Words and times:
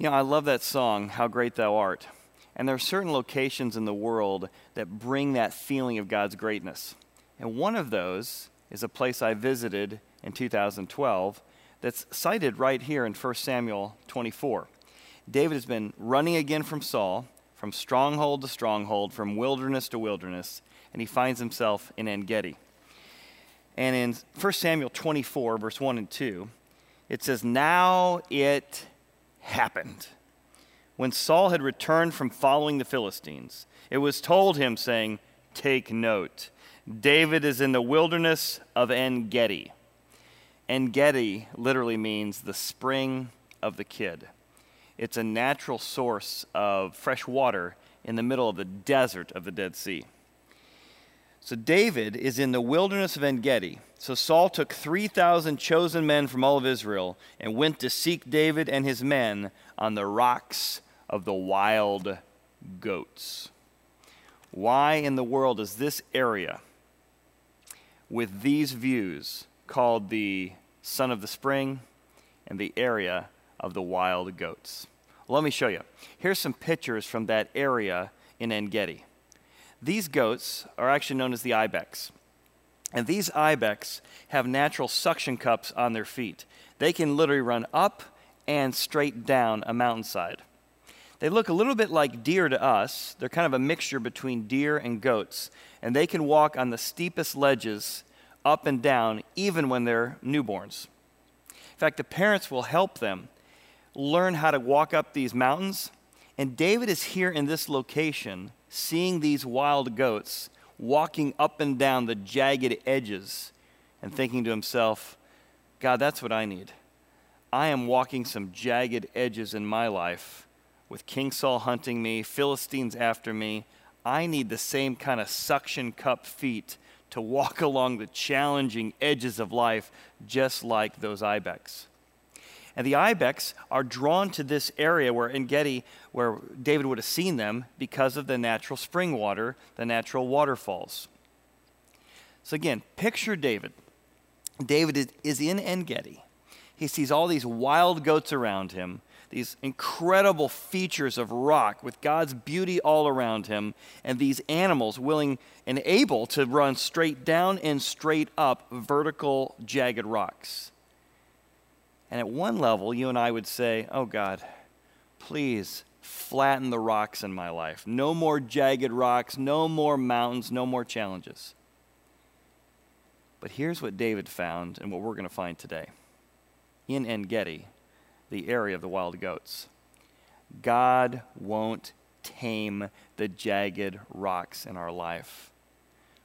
You 0.00 0.08
know, 0.08 0.16
I 0.16 0.22
love 0.22 0.46
that 0.46 0.62
song, 0.62 1.10
How 1.10 1.28
Great 1.28 1.56
Thou 1.56 1.76
Art. 1.76 2.06
And 2.56 2.66
there 2.66 2.74
are 2.74 2.78
certain 2.78 3.12
locations 3.12 3.76
in 3.76 3.84
the 3.84 3.92
world 3.92 4.48
that 4.72 4.98
bring 4.98 5.34
that 5.34 5.52
feeling 5.52 5.98
of 5.98 6.08
God's 6.08 6.36
greatness. 6.36 6.94
And 7.38 7.54
one 7.54 7.76
of 7.76 7.90
those 7.90 8.48
is 8.70 8.82
a 8.82 8.88
place 8.88 9.20
I 9.20 9.34
visited 9.34 10.00
in 10.22 10.32
2012 10.32 11.42
that's 11.82 12.06
cited 12.10 12.58
right 12.58 12.80
here 12.80 13.04
in 13.04 13.12
1 13.12 13.34
Samuel 13.34 13.98
24. 14.06 14.68
David 15.30 15.52
has 15.54 15.66
been 15.66 15.92
running 15.98 16.36
again 16.36 16.62
from 16.62 16.80
Saul, 16.80 17.28
from 17.54 17.70
stronghold 17.70 18.40
to 18.40 18.48
stronghold, 18.48 19.12
from 19.12 19.36
wilderness 19.36 19.86
to 19.90 19.98
wilderness, 19.98 20.62
and 20.94 21.02
he 21.02 21.06
finds 21.06 21.40
himself 21.40 21.92
in 21.98 22.08
En 22.08 22.22
Gedi. 22.22 22.56
And 23.76 23.94
in 23.94 24.16
1 24.40 24.52
Samuel 24.54 24.88
24, 24.88 25.58
verse 25.58 25.78
1 25.78 25.98
and 25.98 26.10
2, 26.10 26.48
it 27.10 27.22
says, 27.22 27.44
Now 27.44 28.22
it 28.30 28.86
happened. 29.40 30.08
When 30.96 31.12
Saul 31.12 31.50
had 31.50 31.62
returned 31.62 32.14
from 32.14 32.30
following 32.30 32.78
the 32.78 32.84
Philistines, 32.84 33.66
it 33.90 33.98
was 33.98 34.20
told 34.20 34.56
him, 34.56 34.76
saying, 34.76 35.18
Take 35.54 35.92
note, 35.92 36.50
David 36.88 37.44
is 37.44 37.60
in 37.60 37.72
the 37.72 37.82
wilderness 37.82 38.60
of 38.76 38.90
En 38.90 39.28
Gedi. 39.28 39.72
En 40.68 40.92
Gedi 40.92 41.48
literally 41.56 41.96
means 41.96 42.42
the 42.42 42.54
spring 42.54 43.30
of 43.62 43.76
the 43.76 43.84
kid. 43.84 44.28
It's 44.98 45.16
a 45.16 45.24
natural 45.24 45.78
source 45.78 46.44
of 46.54 46.94
fresh 46.94 47.26
water 47.26 47.76
in 48.04 48.16
the 48.16 48.22
middle 48.22 48.48
of 48.48 48.56
the 48.56 48.64
desert 48.64 49.32
of 49.32 49.44
the 49.44 49.50
Dead 49.50 49.74
Sea. 49.74 50.04
So 51.40 51.56
David 51.56 52.16
is 52.16 52.38
in 52.38 52.52
the 52.52 52.60
wilderness 52.60 53.16
of 53.16 53.24
En 53.24 53.40
Gedi. 53.40 53.78
So 53.98 54.14
Saul 54.14 54.48
took 54.48 54.72
3,000 54.72 55.58
chosen 55.58 56.06
men 56.06 56.26
from 56.26 56.44
all 56.44 56.56
of 56.56 56.66
Israel 56.66 57.18
and 57.38 57.54
went 57.54 57.78
to 57.80 57.90
seek 57.90 58.30
David 58.30 58.68
and 58.68 58.84
his 58.84 59.02
men 59.02 59.50
on 59.76 59.94
the 59.94 60.06
rocks 60.06 60.80
of 61.08 61.24
the 61.24 61.34
wild 61.34 62.18
goats. 62.80 63.50
Why 64.50 64.94
in 64.94 65.16
the 65.16 65.24
world 65.24 65.60
is 65.60 65.74
this 65.74 66.02
area 66.14 66.60
with 68.08 68.42
these 68.42 68.72
views 68.72 69.46
called 69.66 70.10
the 70.10 70.52
Son 70.82 71.10
of 71.10 71.20
the 71.20 71.28
Spring 71.28 71.80
and 72.46 72.58
the 72.58 72.72
area 72.76 73.28
of 73.58 73.74
the 73.74 73.82
wild 73.82 74.36
goats? 74.36 74.86
Let 75.28 75.44
me 75.44 75.50
show 75.50 75.68
you. 75.68 75.82
Here's 76.18 76.38
some 76.38 76.54
pictures 76.54 77.06
from 77.06 77.26
that 77.26 77.50
area 77.54 78.10
in 78.38 78.50
En 78.50 78.66
Gedi. 78.66 79.04
These 79.82 80.08
goats 80.08 80.66
are 80.76 80.90
actually 80.90 81.16
known 81.16 81.32
as 81.32 81.42
the 81.42 81.54
ibex. 81.54 82.12
And 82.92 83.06
these 83.06 83.30
ibex 83.30 84.02
have 84.28 84.46
natural 84.46 84.88
suction 84.88 85.36
cups 85.36 85.72
on 85.72 85.92
their 85.92 86.04
feet. 86.04 86.44
They 86.78 86.92
can 86.92 87.16
literally 87.16 87.40
run 87.40 87.66
up 87.72 88.02
and 88.46 88.74
straight 88.74 89.24
down 89.24 89.62
a 89.66 89.72
mountainside. 89.72 90.42
They 91.20 91.28
look 91.28 91.48
a 91.48 91.52
little 91.52 91.74
bit 91.74 91.90
like 91.90 92.24
deer 92.24 92.48
to 92.48 92.60
us. 92.60 93.14
They're 93.18 93.28
kind 93.28 93.46
of 93.46 93.52
a 93.52 93.58
mixture 93.58 94.00
between 94.00 94.48
deer 94.48 94.76
and 94.76 95.00
goats. 95.00 95.50
And 95.82 95.94
they 95.94 96.06
can 96.06 96.24
walk 96.24 96.56
on 96.56 96.70
the 96.70 96.78
steepest 96.78 97.36
ledges 97.36 98.04
up 98.44 98.66
and 98.66 98.82
down, 98.82 99.22
even 99.36 99.68
when 99.68 99.84
they're 99.84 100.18
newborns. 100.24 100.86
In 101.50 101.76
fact, 101.76 101.98
the 101.98 102.04
parents 102.04 102.50
will 102.50 102.62
help 102.62 102.98
them 102.98 103.28
learn 103.94 104.34
how 104.34 104.50
to 104.50 104.58
walk 104.58 104.94
up 104.94 105.12
these 105.12 105.34
mountains. 105.34 105.90
And 106.38 106.56
David 106.56 106.88
is 106.88 107.02
here 107.02 107.30
in 107.30 107.46
this 107.46 107.68
location 107.68 108.52
seeing 108.70 109.20
these 109.20 109.44
wild 109.44 109.96
goats 109.96 110.48
walking 110.78 111.34
up 111.38 111.60
and 111.60 111.78
down 111.78 112.06
the 112.06 112.14
jagged 112.14 112.78
edges 112.86 113.52
and 114.00 114.14
thinking 114.14 114.44
to 114.44 114.50
himself, 114.50 115.18
God, 115.80 115.98
that's 115.98 116.22
what 116.22 116.32
I 116.32 116.46
need. 116.46 116.72
I 117.52 117.66
am 117.66 117.88
walking 117.88 118.24
some 118.24 118.52
jagged 118.52 119.06
edges 119.14 119.52
in 119.54 119.66
my 119.66 119.88
life 119.88 120.46
with 120.88 121.04
King 121.04 121.32
Saul 121.32 121.58
hunting 121.58 122.02
me, 122.02 122.22
Philistines 122.22 122.94
after 122.94 123.34
me. 123.34 123.66
I 124.04 124.26
need 124.26 124.48
the 124.48 124.58
same 124.58 124.96
kind 124.96 125.20
of 125.20 125.28
suction 125.28 125.92
cup 125.92 126.24
feet 126.24 126.78
to 127.10 127.20
walk 127.20 127.60
along 127.60 127.98
the 127.98 128.06
challenging 128.06 128.94
edges 129.00 129.40
of 129.40 129.52
life, 129.52 129.90
just 130.26 130.62
like 130.62 131.00
those 131.00 131.22
ibex. 131.22 131.88
And 132.76 132.86
the 132.86 132.94
ibex 132.94 133.54
are 133.70 133.82
drawn 133.82 134.30
to 134.30 134.44
this 134.44 134.70
area 134.78 135.12
where 135.12 135.30
En 135.30 135.46
Gedi, 135.46 135.84
where 136.12 136.38
David 136.62 136.86
would 136.86 136.98
have 136.98 137.04
seen 137.04 137.36
them 137.36 137.64
because 137.78 138.16
of 138.16 138.26
the 138.26 138.38
natural 138.38 138.76
spring 138.76 139.12
water, 139.12 139.56
the 139.76 139.84
natural 139.84 140.28
waterfalls. 140.28 141.08
So 142.42 142.54
again, 142.54 142.82
picture 142.96 143.36
David. 143.36 143.72
David 144.64 145.12
is 145.22 145.40
in 145.40 145.58
En 145.58 145.82
Gedi. 145.82 146.22
He 146.76 146.86
sees 146.86 147.10
all 147.10 147.26
these 147.26 147.44
wild 147.44 148.04
goats 148.04 148.32
around 148.32 148.72
him, 148.72 149.02
these 149.28 149.56
incredible 149.62 150.48
features 150.48 151.18
of 151.18 151.30
rock 151.30 151.82
with 151.82 152.00
God's 152.00 152.32
beauty 152.32 152.80
all 152.80 153.06
around 153.06 153.46
him, 153.48 153.74
and 154.02 154.18
these 154.18 154.40
animals 154.48 154.98
willing 154.98 155.38
and 155.66 155.82
able 155.84 156.26
to 156.28 156.46
run 156.46 156.74
straight 156.76 157.24
down 157.24 157.58
and 157.58 157.82
straight 157.82 158.28
up 158.38 158.66
vertical, 158.70 159.54
jagged 159.64 160.06
rocks. 160.06 160.72
And 162.10 162.18
at 162.18 162.28
one 162.28 162.58
level, 162.58 162.92
you 162.92 163.08
and 163.08 163.18
I 163.18 163.30
would 163.30 163.46
say, 163.46 163.86
Oh 163.90 164.04
God, 164.04 164.42
please 165.18 165.84
flatten 166.00 166.70
the 166.70 166.78
rocks 166.78 167.22
in 167.22 167.32
my 167.32 167.50
life. 167.50 167.86
No 167.86 168.14
more 168.14 168.40
jagged 168.40 168.90
rocks, 168.90 169.38
no 169.38 169.68
more 169.68 169.96
mountains, 169.96 170.50
no 170.50 170.66
more 170.66 170.84
challenges. 170.84 171.54
But 173.38 173.52
here's 173.52 173.80
what 173.80 173.96
David 173.96 174.28
found 174.28 174.78
and 174.80 174.90
what 174.90 175.00
we're 175.00 175.14
going 175.14 175.28
to 175.28 175.34
find 175.34 175.56
today. 175.56 175.86
In 176.88 177.06
En 177.06 177.22
Gedi, 177.22 177.66
the 178.30 178.48
area 178.48 178.74
of 178.74 178.80
the 178.80 178.88
wild 178.88 179.20
goats, 179.20 179.68
God 180.62 181.22
won't 181.38 181.92
tame 182.22 182.90
the 183.16 183.28
jagged 183.28 183.98
rocks 184.12 184.66
in 184.66 184.76
our 184.76 184.90
life 184.90 185.50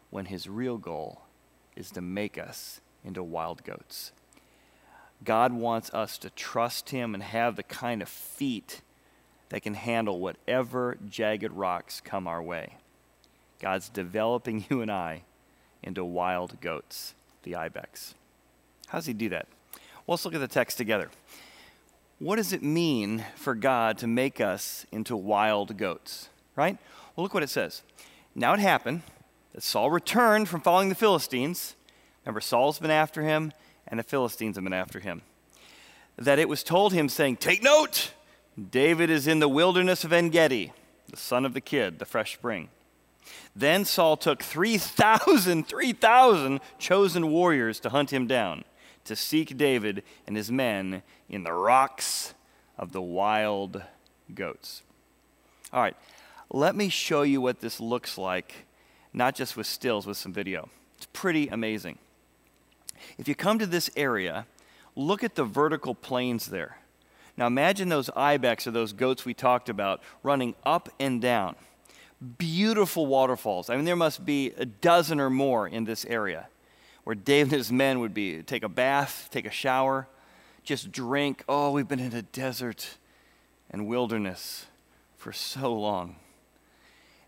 when 0.09 0.25
his 0.25 0.49
real 0.49 0.77
goal 0.77 1.21
is 1.75 1.91
to 1.91 2.01
make 2.01 2.37
us 2.37 2.81
into 3.03 3.23
wild 3.23 3.63
goats. 3.63 4.11
God 5.25 5.51
wants 5.53 5.93
us 5.93 6.17
to 6.19 6.29
trust 6.29 6.91
Him 6.91 7.13
and 7.13 7.23
have 7.23 7.55
the 7.55 7.63
kind 7.63 8.01
of 8.01 8.07
feet 8.07 8.81
that 9.49 9.61
can 9.61 9.73
handle 9.73 10.19
whatever 10.19 10.97
jagged 11.09 11.51
rocks 11.51 12.01
come 12.03 12.27
our 12.27 12.41
way. 12.41 12.77
God's 13.59 13.89
developing 13.89 14.65
you 14.69 14.81
and 14.81 14.91
I 14.91 15.23
into 15.83 16.05
wild 16.05 16.61
goats, 16.61 17.13
the 17.43 17.55
ibex. 17.55 18.15
How 18.87 18.99
does 18.99 19.07
He 19.07 19.13
do 19.13 19.29
that? 19.29 19.47
Well, 20.05 20.13
let's 20.13 20.25
look 20.25 20.35
at 20.35 20.39
the 20.39 20.47
text 20.47 20.77
together. 20.77 21.09
What 22.19 22.37
does 22.37 22.53
it 22.53 22.63
mean 22.63 23.25
for 23.35 23.55
God 23.55 23.97
to 23.97 24.07
make 24.07 24.39
us 24.39 24.85
into 24.91 25.17
wild 25.17 25.77
goats? 25.77 26.29
Right? 26.55 26.77
Well, 27.15 27.23
look 27.23 27.33
what 27.33 27.43
it 27.43 27.49
says. 27.49 27.81
Now 28.33 28.53
it 28.53 28.59
happened 28.59 29.01
that 29.53 29.63
Saul 29.63 29.91
returned 29.91 30.47
from 30.47 30.61
following 30.61 30.89
the 30.89 30.95
Philistines. 30.95 31.75
Remember, 32.23 32.41
Saul's 32.41 32.79
been 32.79 32.91
after 32.91 33.21
him 33.23 33.51
and 33.87 33.99
the 33.99 34.03
Philistines 34.03 34.55
have 34.55 34.63
been 34.63 34.73
after 34.73 34.99
him. 34.99 35.21
That 36.17 36.39
it 36.39 36.49
was 36.49 36.63
told 36.63 36.93
him, 36.93 37.09
saying, 37.09 37.37
Take 37.37 37.61
note, 37.61 38.13
David 38.71 39.09
is 39.09 39.27
in 39.27 39.39
the 39.39 39.49
wilderness 39.49 40.03
of 40.03 40.13
En 40.13 40.29
Gedi, 40.29 40.71
the 41.09 41.17
son 41.17 41.45
of 41.45 41.53
the 41.53 41.61
kid, 41.61 41.99
the 41.99 42.05
fresh 42.05 42.33
spring. 42.33 42.69
Then 43.55 43.85
Saul 43.85 44.17
took 44.17 44.43
3,000, 44.43 45.67
3,000 45.67 46.59
chosen 46.79 47.31
warriors 47.31 47.79
to 47.81 47.89
hunt 47.89 48.13
him 48.13 48.27
down, 48.27 48.63
to 49.05 49.15
seek 49.15 49.57
David 49.57 50.03
and 50.27 50.37
his 50.37 50.51
men 50.51 51.03
in 51.29 51.43
the 51.43 51.53
rocks 51.53 52.33
of 52.77 52.91
the 52.91 53.01
wild 53.01 53.83
goats. 54.33 54.83
All 55.73 55.81
right, 55.81 55.95
let 56.49 56.75
me 56.75 56.89
show 56.89 57.23
you 57.23 57.41
what 57.41 57.59
this 57.59 57.79
looks 57.79 58.17
like, 58.17 58.65
not 59.13 59.35
just 59.35 59.57
with 59.57 59.67
stills, 59.67 60.05
with 60.05 60.17
some 60.17 60.33
video. 60.33 60.69
It's 60.97 61.07
pretty 61.11 61.47
amazing. 61.47 61.97
If 63.17 63.27
you 63.27 63.35
come 63.35 63.59
to 63.59 63.65
this 63.65 63.89
area, 63.95 64.45
look 64.95 65.23
at 65.23 65.35
the 65.35 65.45
vertical 65.45 65.95
planes 65.95 66.47
there. 66.47 66.77
Now 67.37 67.47
imagine 67.47 67.89
those 67.89 68.09
ibex 68.15 68.65
or 68.65 68.71
those 68.71 68.93
goats 68.93 69.25
we 69.25 69.33
talked 69.33 69.69
about 69.69 70.01
running 70.23 70.55
up 70.65 70.89
and 70.99 71.21
down. 71.21 71.55
Beautiful 72.37 73.07
waterfalls. 73.07 73.69
I 73.69 73.75
mean, 73.75 73.85
there 73.85 73.95
must 73.95 74.25
be 74.25 74.53
a 74.57 74.65
dozen 74.65 75.19
or 75.19 75.29
more 75.29 75.67
in 75.67 75.83
this 75.83 76.05
area 76.05 76.47
where 77.03 77.15
David 77.15 77.51
and 77.53 77.59
his 77.59 77.71
men 77.71 77.99
would 77.99 78.13
be 78.13 78.41
take 78.41 78.63
a 78.63 78.69
bath, 78.69 79.29
take 79.31 79.45
a 79.45 79.51
shower, 79.51 80.07
just 80.63 80.91
drink. 80.91 81.43
Oh, 81.47 81.71
we've 81.71 81.87
been 81.87 81.99
in 81.99 82.13
a 82.13 82.21
desert 82.21 82.97
and 83.69 83.87
wilderness 83.87 84.65
for 85.17 85.33
so 85.33 85.73
long. 85.73 86.15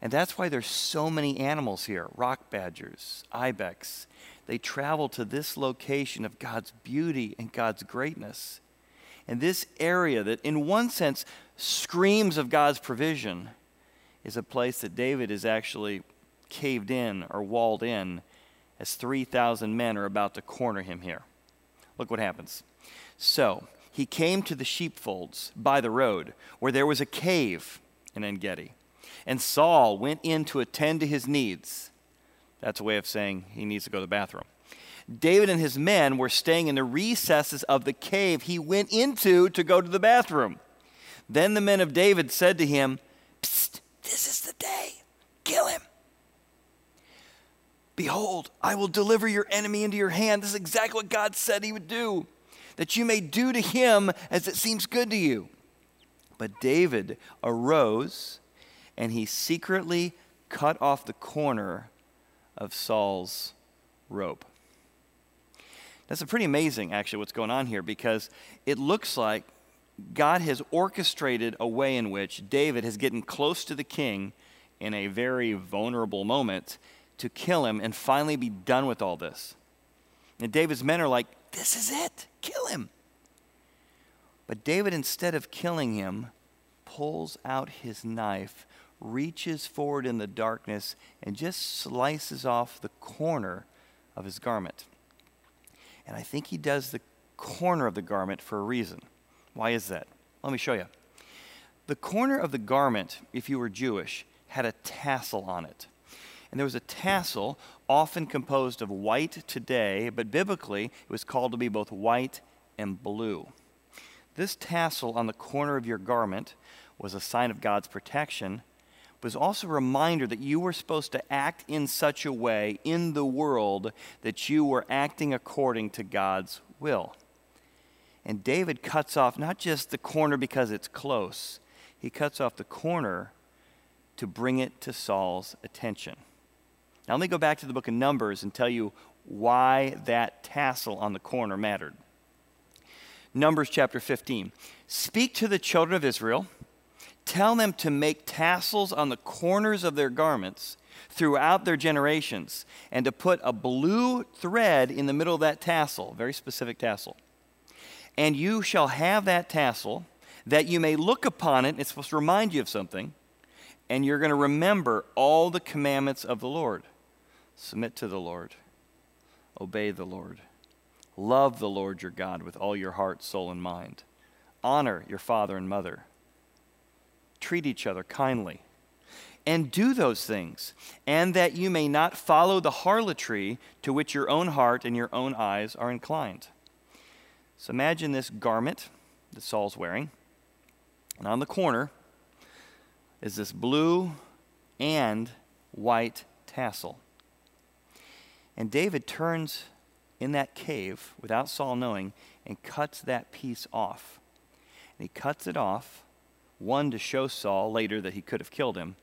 And 0.02 0.12
that's 0.12 0.38
why 0.38 0.50
there's 0.50 0.68
so 0.68 1.10
many 1.10 1.40
animals 1.40 1.86
here 1.86 2.07
rock 2.16 2.50
badgers, 2.50 3.24
ibex, 3.31 4.07
they 4.48 4.58
travel 4.58 5.10
to 5.10 5.26
this 5.26 5.58
location 5.58 6.26
of 6.26 6.40
God's 6.40 6.72
beauty 6.84 7.36
and 7.38 7.52
God's 7.52 7.84
greatness. 7.84 8.60
And 9.28 9.42
this 9.42 9.66
area 9.80 10.24
that, 10.24 10.40
in 10.42 10.66
one 10.66 10.90
sense, 10.90 11.26
screams 11.58 12.38
of 12.38 12.50
God's 12.50 12.80
provision 12.80 13.50
is 14.24 14.38
a 14.38 14.44
place 14.44 14.82
that 14.82 14.96
David 14.96 15.30
is 15.30 15.46
actually 15.46 16.02
caved 16.50 16.90
in 16.90 17.26
or 17.30 17.44
walled 17.44 17.84
in 17.84 18.22
as 18.80 18.96
3,000 18.96 19.76
men 19.76 19.98
are 19.98 20.06
about 20.06 20.34
to 20.36 20.42
corner 20.42 20.82
him 20.82 21.02
here. 21.02 21.24
Look 21.98 22.10
what 22.10 22.20
happens. 22.20 22.64
So, 23.18 23.68
he 23.92 24.06
came 24.06 24.44
to 24.44 24.56
the 24.56 24.64
sheepfolds 24.64 25.52
by 25.56 25.82
the 25.82 25.90
road, 25.90 26.34
where 26.60 26.72
there 26.72 26.86
was 26.86 27.02
a 27.02 27.06
cave 27.06 27.82
in 28.16 28.24
En 28.24 28.36
Gedi. 28.36 28.74
And 29.26 29.42
Saul 29.42 29.98
went 29.98 30.20
in 30.24 30.46
to 30.46 30.60
attend 30.60 31.00
to 31.00 31.08
his 31.08 31.28
needs. 31.28 31.90
That's 32.62 32.80
a 32.80 32.83
way 32.83 32.98
of 32.98 33.06
saying 33.06 33.45
he 33.50 33.65
needs 33.65 33.83
to 33.86 33.89
go 33.89 33.98
to 33.98 34.01
the 34.01 34.07
bathroom. 34.07 34.45
David 35.19 35.50
and 35.50 35.59
his 35.59 35.77
men 35.77 36.18
were 36.18 36.30
staying 36.30 36.68
in 36.68 36.75
the 36.75 36.83
recesses 36.83 37.63
of 37.63 37.86
the 37.86 37.94
cave 37.94 38.44
he 38.44 38.59
went 38.59 38.92
into 38.92 39.50
to 39.50 39.63
go 39.63 39.80
to 39.80 39.88
the 39.88 40.00
bathroom. 40.00 40.59
Then 41.30 41.54
the 41.54 41.62
men 41.62 41.80
of 41.80 41.94
David 41.94 42.31
said 42.31 42.57
to 42.57 42.65
him, 42.65 43.00
Psst, 43.42 43.81
this 44.04 44.27
is 44.27 44.42
the 44.42 44.54
day. 44.59 44.94
Kill 45.44 45.68
him. 45.68 45.81
Behold, 47.95 48.51
I 48.62 48.75
will 48.75 48.88
deliver 48.88 49.27
your 49.27 49.48
enemy 49.50 49.83
into 49.83 49.98
your 49.98 50.09
hand. 50.09 50.44
This 50.44 50.51
is 50.51 50.56
exactly 50.56 50.98
what 50.98 51.09
God 51.09 51.36
said 51.36 51.63
he 51.63 51.71
would 51.71 51.88
do, 51.88 52.27
that 52.75 52.95
you 52.95 53.06
may 53.06 53.21
do 53.21 53.51
to 53.51 53.62
him 53.62 54.12
as 54.30 54.48
it 54.48 54.56
seems 54.56 54.86
good 54.86 55.09
to 55.09 55.18
you. 55.18 55.50
But 56.38 56.59
David 56.62 57.18
arose 57.44 58.39
and 58.95 59.12
he 59.12 59.25
secretly 59.25 60.13
cut 60.50 60.80
off 60.81 61.06
the 61.06 61.13
corner 61.13 61.89
of 62.57 62.74
Saul's 62.74 63.54
robe. 64.09 64.45
That's 66.07 66.21
a 66.21 66.25
pretty 66.25 66.45
amazing, 66.45 66.94
actually, 66.94 67.19
what's 67.19 67.31
going 67.31 67.51
on 67.51 67.65
here, 67.65 67.81
because 67.81 68.30
it 68.65 68.77
looks 68.77 69.18
like 69.18 69.44
God 70.13 70.42
has 70.42 70.62
orchestrated 70.71 71.56
a 71.59 71.68
way 71.68 71.98
in 71.98 72.12
which 72.12 72.50
David 72.50 72.83
has 72.83 72.98
gotten 72.98 73.21
close 73.21 73.65
to 73.65 73.75
the 73.75 73.83
king 73.83 74.33
in 74.80 74.94
a 74.94 75.07
very 75.07 75.54
vulnerable 75.54 76.24
moment 76.24 76.77
to 77.18 77.30
kill 77.30 77.65
him 77.65 77.81
and 77.81 77.95
finally 77.95 78.36
be 78.36 78.50
done 78.50 78.86
with 78.86 79.01
all 79.01 79.18
this. 79.18 79.56
And 80.39 80.51
David's 80.51 80.83
men 80.83 81.01
are 81.01 81.07
like, 81.07 81.27
This 81.51 81.75
is 81.75 81.92
it, 81.92 82.27
kill 82.42 82.68
him. 82.68 82.89
But 84.45 84.63
David, 84.63 84.94
instead 84.94 85.33
of 85.33 85.51
killing 85.51 85.95
him, 85.95 86.27
pulls 86.86 87.38
out 87.44 87.69
his 87.69 88.06
knife, 88.06 88.67
reaches 89.00 89.66
forward 89.66 90.06
in 90.06 90.18
the 90.18 90.28
darkness, 90.28 90.96
and 91.22 91.36
just 91.36 91.78
slices 91.78 92.46
off 92.46 92.82
the 92.82 92.90
corner 93.00 93.66
of 94.16 94.26
his 94.26 94.40
garment. 94.40 94.86
And 96.06 96.16
I 96.16 96.22
think 96.22 96.48
he 96.48 96.58
does 96.58 96.92
the 96.92 97.02
corner 97.36 97.86
of 97.86 97.94
the 97.94 98.02
garment 98.02 98.42
for 98.42 98.60
a 98.60 98.64
reason. 98.64 99.02
Why 99.54 99.72
is 99.72 99.88
that? 99.88 100.08
Let 100.44 100.52
me 100.52 100.58
show 100.58 100.74
you. 100.74 100.86
The 101.88 101.96
corner 101.96 102.38
of 102.38 102.52
the 102.52 102.58
garment, 102.58 103.20
if 103.34 103.50
you 103.50 103.60
were 103.60 103.70
Jewish, 103.70 104.26
had 104.48 104.66
a 104.66 104.72
tassel 104.84 105.44
on 105.44 105.66
it. 105.66 105.88
And 106.52 106.60
there 106.60 106.66
was 106.66 106.76
a 106.76 106.80
tassel, 106.80 107.60
often 107.90 108.26
composed 108.26 108.82
of 108.82 108.90
white 108.90 109.44
today, 109.48 110.10
but 110.10 110.32
biblically 110.32 110.86
it 110.86 111.10
was 111.10 111.24
called 111.24 111.52
to 111.52 111.58
be 111.58 111.68
both 111.68 111.92
white 111.92 112.42
and 112.78 113.02
blue. 113.02 113.48
This 114.36 114.56
tassel 114.56 115.14
on 115.14 115.28
the 115.28 115.34
corner 115.34 115.78
of 115.78 115.86
your 115.86 115.98
garment 115.98 116.56
was 116.98 117.14
a 117.14 117.20
sign 117.20 117.52
of 117.52 117.62
God's 117.62 117.88
protection, 117.88 118.62
but 119.19 119.28
was 119.28 119.36
also 119.36 119.68
a 119.68 119.72
reminder 119.72 120.28
that 120.28 120.40
you 120.40 120.60
were 120.60 120.74
supposed 120.74 121.12
to 121.12 121.34
act 121.34 121.66
in 121.68 121.88
such 121.88 122.25
a 122.25 122.34
way 122.34 122.80
in 122.84 123.14
the 123.14 123.25
world 123.25 123.92
that 124.22 124.50
you 124.50 124.64
were 124.64 124.86
acting 124.90 125.34
according 125.34 125.90
to 125.92 126.04
God's 126.04 126.62
will. 126.80 127.16
And 128.25 128.44
David 128.44 128.84
cuts 128.84 129.18
off 129.18 129.40
not 129.40 129.58
just 129.58 129.90
the 129.90 129.98
corner 129.98 130.38
because 130.38 130.69
it's 130.69 130.88
close, 130.88 131.60
he 131.98 132.10
cuts 132.10 132.40
off 132.40 132.56
the 132.56 132.64
corner 132.64 133.31
to 134.18 134.28
bring 134.28 134.60
it 134.60 134.81
to 134.81 134.94
Saul's 134.94 135.56
attention. 135.64 136.16
Now, 137.08 137.14
let 137.16 137.22
me 137.22 137.28
go 137.28 137.38
back 137.38 137.58
to 137.60 137.66
the 137.66 137.74
book 137.74 137.88
of 137.88 137.94
Numbers 137.94 138.44
and 138.44 138.54
tell 138.54 138.69
you 138.69 138.92
why 139.24 139.96
that 140.06 140.44
tassel 140.44 140.98
on 140.98 141.14
the 141.14 141.19
corner 141.19 141.58
mattered. 141.58 141.96
Numbers 143.34 143.69
chapter 143.69 144.00
15. 144.00 144.52
Speak 144.88 145.34
to 145.36 145.48
the 145.48 145.60
children 145.60 145.96
of 145.96 146.04
Israel, 146.04 146.48
tell 147.28 147.56
them 147.56 147.74
to 147.74 147.92
make 147.92 148.24
tassels 148.26 148.92
on 148.92 149.10
the 149.10 149.18
corners 149.18 149.84
of 149.84 149.96
their 149.96 150.10
garments 150.10 150.78
throughout 151.10 151.66
their 151.66 151.78
generations, 151.78 152.66
and 152.92 153.06
to 153.06 153.12
put 153.12 153.40
a 153.44 153.54
blue 153.54 154.24
thread 154.24 154.90
in 154.90 155.06
the 155.06 155.14
middle 155.14 155.36
of 155.36 155.42
that 155.42 155.62
tassel, 155.62 156.16
very 156.18 156.34
specific 156.34 156.78
tassel. 156.78 157.18
And 158.18 158.36
you 158.36 158.62
shall 158.62 158.88
have 158.88 159.26
that 159.26 159.50
tassel 159.50 160.06
that 160.46 160.68
you 160.68 160.80
may 160.80 160.96
look 160.96 161.26
upon 161.26 161.66
it. 161.66 161.76
It's 161.78 161.90
supposed 161.90 162.10
to 162.10 162.16
remind 162.16 162.54
you 162.54 162.62
of 162.62 162.70
something, 162.70 163.14
and 163.90 164.06
you're 164.06 164.20
going 164.20 164.30
to 164.30 164.36
remember 164.36 165.06
all 165.16 165.50
the 165.50 165.60
commandments 165.60 166.24
of 166.24 166.40
the 166.40 166.48
Lord. 166.48 166.84
Submit 167.56 167.96
to 167.98 168.08
the 168.08 168.20
Lord. 168.20 168.56
Obey 169.60 169.92
the 169.92 170.06
Lord. 170.06 170.40
Love 171.16 171.60
the 171.60 171.70
Lord 171.70 172.02
your 172.02 172.12
God 172.12 172.44
with 172.44 172.58
all 172.58 172.76
your 172.76 172.94
heart, 172.94 173.24
soul, 173.24 173.52
and 173.52 173.62
mind. 173.62 174.04
Honor 174.64 175.04
your 175.08 175.20
father 175.20 175.58
and 175.58 175.68
mother. 175.68 176.04
Treat 177.39 177.66
each 177.66 177.88
other 177.88 178.04
kindly. 178.04 178.62
And 179.45 179.72
do 179.72 179.94
those 179.94 180.25
things, 180.25 180.74
and 181.06 181.34
that 181.34 181.54
you 181.54 181.69
may 181.69 181.88
not 181.88 182.18
follow 182.18 182.60
the 182.60 182.69
harlotry 182.69 183.60
to 183.81 183.94
which 183.94 184.13
your 184.13 184.30
own 184.30 184.48
heart 184.48 184.84
and 184.84 184.94
your 184.94 185.10
own 185.13 185.34
eyes 185.34 185.74
are 185.74 185.89
inclined. 185.89 186.50
So 187.57 187.72
imagine 187.72 188.12
this 188.12 188.30
garment 188.30 188.89
that 189.31 189.44
Saul's 189.44 189.78
wearing, 189.78 190.12
and 191.18 191.28
on 191.28 191.39
the 191.39 191.45
corner 191.45 191.92
is 193.22 193.38
this 193.38 193.54
blue 193.54 194.12
and 194.81 195.31
white 195.72 196.25
tassel. 196.45 197.00
And 198.57 198.69
David 198.69 199.07
turns 199.07 199.63
in 200.19 200.33
that 200.33 200.56
cave 200.56 201.13
without 201.22 201.48
Saul 201.48 201.78
knowing 201.78 202.12
and 202.45 202.62
cuts 202.63 203.01
that 203.01 203.31
piece 203.31 203.66
off. 203.72 204.19
And 204.98 205.06
he 205.06 205.10
cuts 205.10 205.48
it 205.48 205.56
off, 205.56 206.04
one 206.59 206.92
to 206.92 206.98
show 206.98 207.27
Saul 207.27 207.71
later 207.71 208.01
that 208.01 208.13
he 208.13 208.21
could 208.21 208.42
have 208.42 208.51
killed 208.51 208.77
him, 208.77 208.95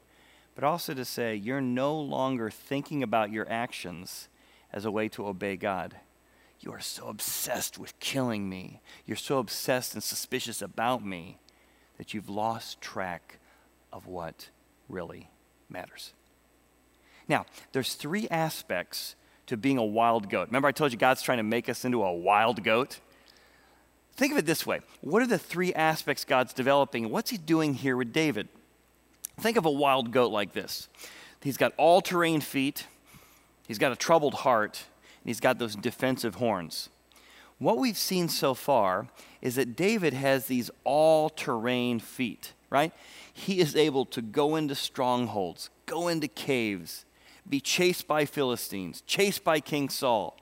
but 0.54 0.64
also 0.64 0.94
to 0.94 1.04
say, 1.04 1.34
You're 1.34 1.60
no 1.60 1.98
longer 1.98 2.50
thinking 2.50 3.02
about 3.02 3.30
your 3.30 3.50
actions 3.50 4.28
as 4.72 4.84
a 4.84 4.90
way 4.90 5.08
to 5.10 5.26
obey 5.26 5.56
God. 5.56 5.96
You 6.60 6.72
are 6.72 6.80
so 6.80 7.08
obsessed 7.08 7.78
with 7.78 7.98
killing 8.00 8.48
me. 8.48 8.80
You're 9.06 9.16
so 9.16 9.38
obsessed 9.38 9.94
and 9.94 10.02
suspicious 10.02 10.62
about 10.62 11.04
me 11.04 11.38
that 11.98 12.14
you've 12.14 12.28
lost 12.28 12.80
track 12.80 13.38
of 13.92 14.06
what 14.06 14.48
really 14.88 15.30
matters. 15.68 16.12
Now, 17.28 17.46
there's 17.72 17.94
three 17.94 18.28
aspects 18.30 19.14
to 19.46 19.56
being 19.56 19.78
a 19.78 19.84
wild 19.84 20.30
goat. 20.30 20.48
Remember, 20.48 20.68
I 20.68 20.72
told 20.72 20.92
you 20.92 20.98
God's 20.98 21.22
trying 21.22 21.38
to 21.38 21.44
make 21.44 21.68
us 21.68 21.84
into 21.84 22.02
a 22.02 22.12
wild 22.12 22.64
goat? 22.64 23.00
Think 24.16 24.32
of 24.32 24.38
it 24.38 24.46
this 24.46 24.66
way 24.66 24.80
what 25.00 25.22
are 25.22 25.26
the 25.26 25.38
three 25.38 25.72
aspects 25.74 26.24
God's 26.24 26.52
developing? 26.52 27.10
What's 27.10 27.30
He 27.30 27.36
doing 27.36 27.74
here 27.74 27.96
with 27.96 28.12
David? 28.12 28.48
Think 29.40 29.56
of 29.56 29.66
a 29.66 29.70
wild 29.70 30.12
goat 30.12 30.32
like 30.32 30.52
this 30.52 30.88
He's 31.42 31.56
got 31.56 31.72
all 31.76 32.00
terrain 32.00 32.40
feet, 32.40 32.86
he's 33.68 33.78
got 33.78 33.92
a 33.92 33.96
troubled 33.96 34.34
heart, 34.34 34.84
and 35.22 35.28
he's 35.28 35.40
got 35.40 35.58
those 35.58 35.76
defensive 35.76 36.36
horns. 36.36 36.88
What 37.58 37.78
we've 37.78 37.98
seen 37.98 38.28
so 38.28 38.54
far 38.54 39.08
is 39.40 39.56
that 39.56 39.76
David 39.76 40.12
has 40.12 40.46
these 40.46 40.70
all 40.82 41.28
terrain 41.28 42.00
feet, 42.00 42.52
right? 42.68 42.92
He 43.32 43.60
is 43.60 43.76
able 43.76 44.06
to 44.06 44.22
go 44.22 44.56
into 44.56 44.74
strongholds, 44.74 45.70
go 45.86 46.08
into 46.08 46.28
caves, 46.28 47.04
be 47.48 47.60
chased 47.60 48.08
by 48.08 48.24
Philistines, 48.24 49.02
chased 49.06 49.44
by 49.44 49.60
King 49.60 49.88
Saul. 49.88 50.36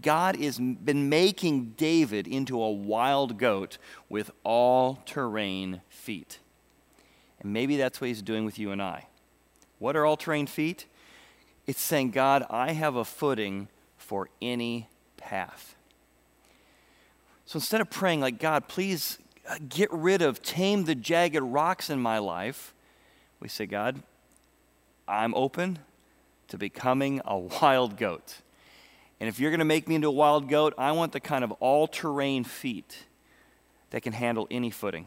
God 0.00 0.36
has 0.36 0.58
been 0.58 1.08
making 1.08 1.74
David 1.76 2.26
into 2.26 2.60
a 2.62 2.70
wild 2.70 3.38
goat 3.38 3.76
with 4.08 4.30
all 4.42 5.02
terrain 5.04 5.82
feet. 5.90 6.38
And 7.40 7.52
maybe 7.52 7.76
that's 7.76 8.00
what 8.00 8.08
he's 8.08 8.22
doing 8.22 8.44
with 8.44 8.58
you 8.58 8.70
and 8.70 8.80
I. 8.80 9.06
What 9.78 9.96
are 9.96 10.06
all 10.06 10.16
terrain 10.16 10.46
feet? 10.46 10.86
It's 11.66 11.80
saying, 11.80 12.12
God, 12.12 12.46
I 12.48 12.72
have 12.72 12.96
a 12.96 13.04
footing 13.04 13.68
for 13.98 14.28
any 14.40 14.88
path. 15.16 15.76
So 17.44 17.58
instead 17.58 17.80
of 17.80 17.90
praying 17.90 18.20
like, 18.20 18.38
God, 18.38 18.68
please 18.68 19.18
uh, 19.48 19.56
get 19.68 19.92
rid 19.92 20.22
of, 20.22 20.40
tame 20.42 20.84
the 20.84 20.94
jagged 20.94 21.42
rocks 21.42 21.90
in 21.90 22.00
my 22.00 22.18
life, 22.18 22.74
we 23.40 23.48
say, 23.48 23.66
God, 23.66 24.02
I'm 25.06 25.34
open 25.34 25.80
to 26.48 26.56
becoming 26.56 27.20
a 27.24 27.38
wild 27.62 27.96
goat. 27.96 28.36
And 29.22 29.28
if 29.28 29.38
you're 29.38 29.52
going 29.52 29.60
to 29.60 29.64
make 29.64 29.86
me 29.86 29.94
into 29.94 30.08
a 30.08 30.10
wild 30.10 30.48
goat, 30.48 30.74
I 30.76 30.90
want 30.90 31.12
the 31.12 31.20
kind 31.20 31.44
of 31.44 31.52
all 31.60 31.86
terrain 31.86 32.42
feet 32.42 33.04
that 33.90 34.02
can 34.02 34.12
handle 34.12 34.48
any 34.50 34.68
footing. 34.68 35.06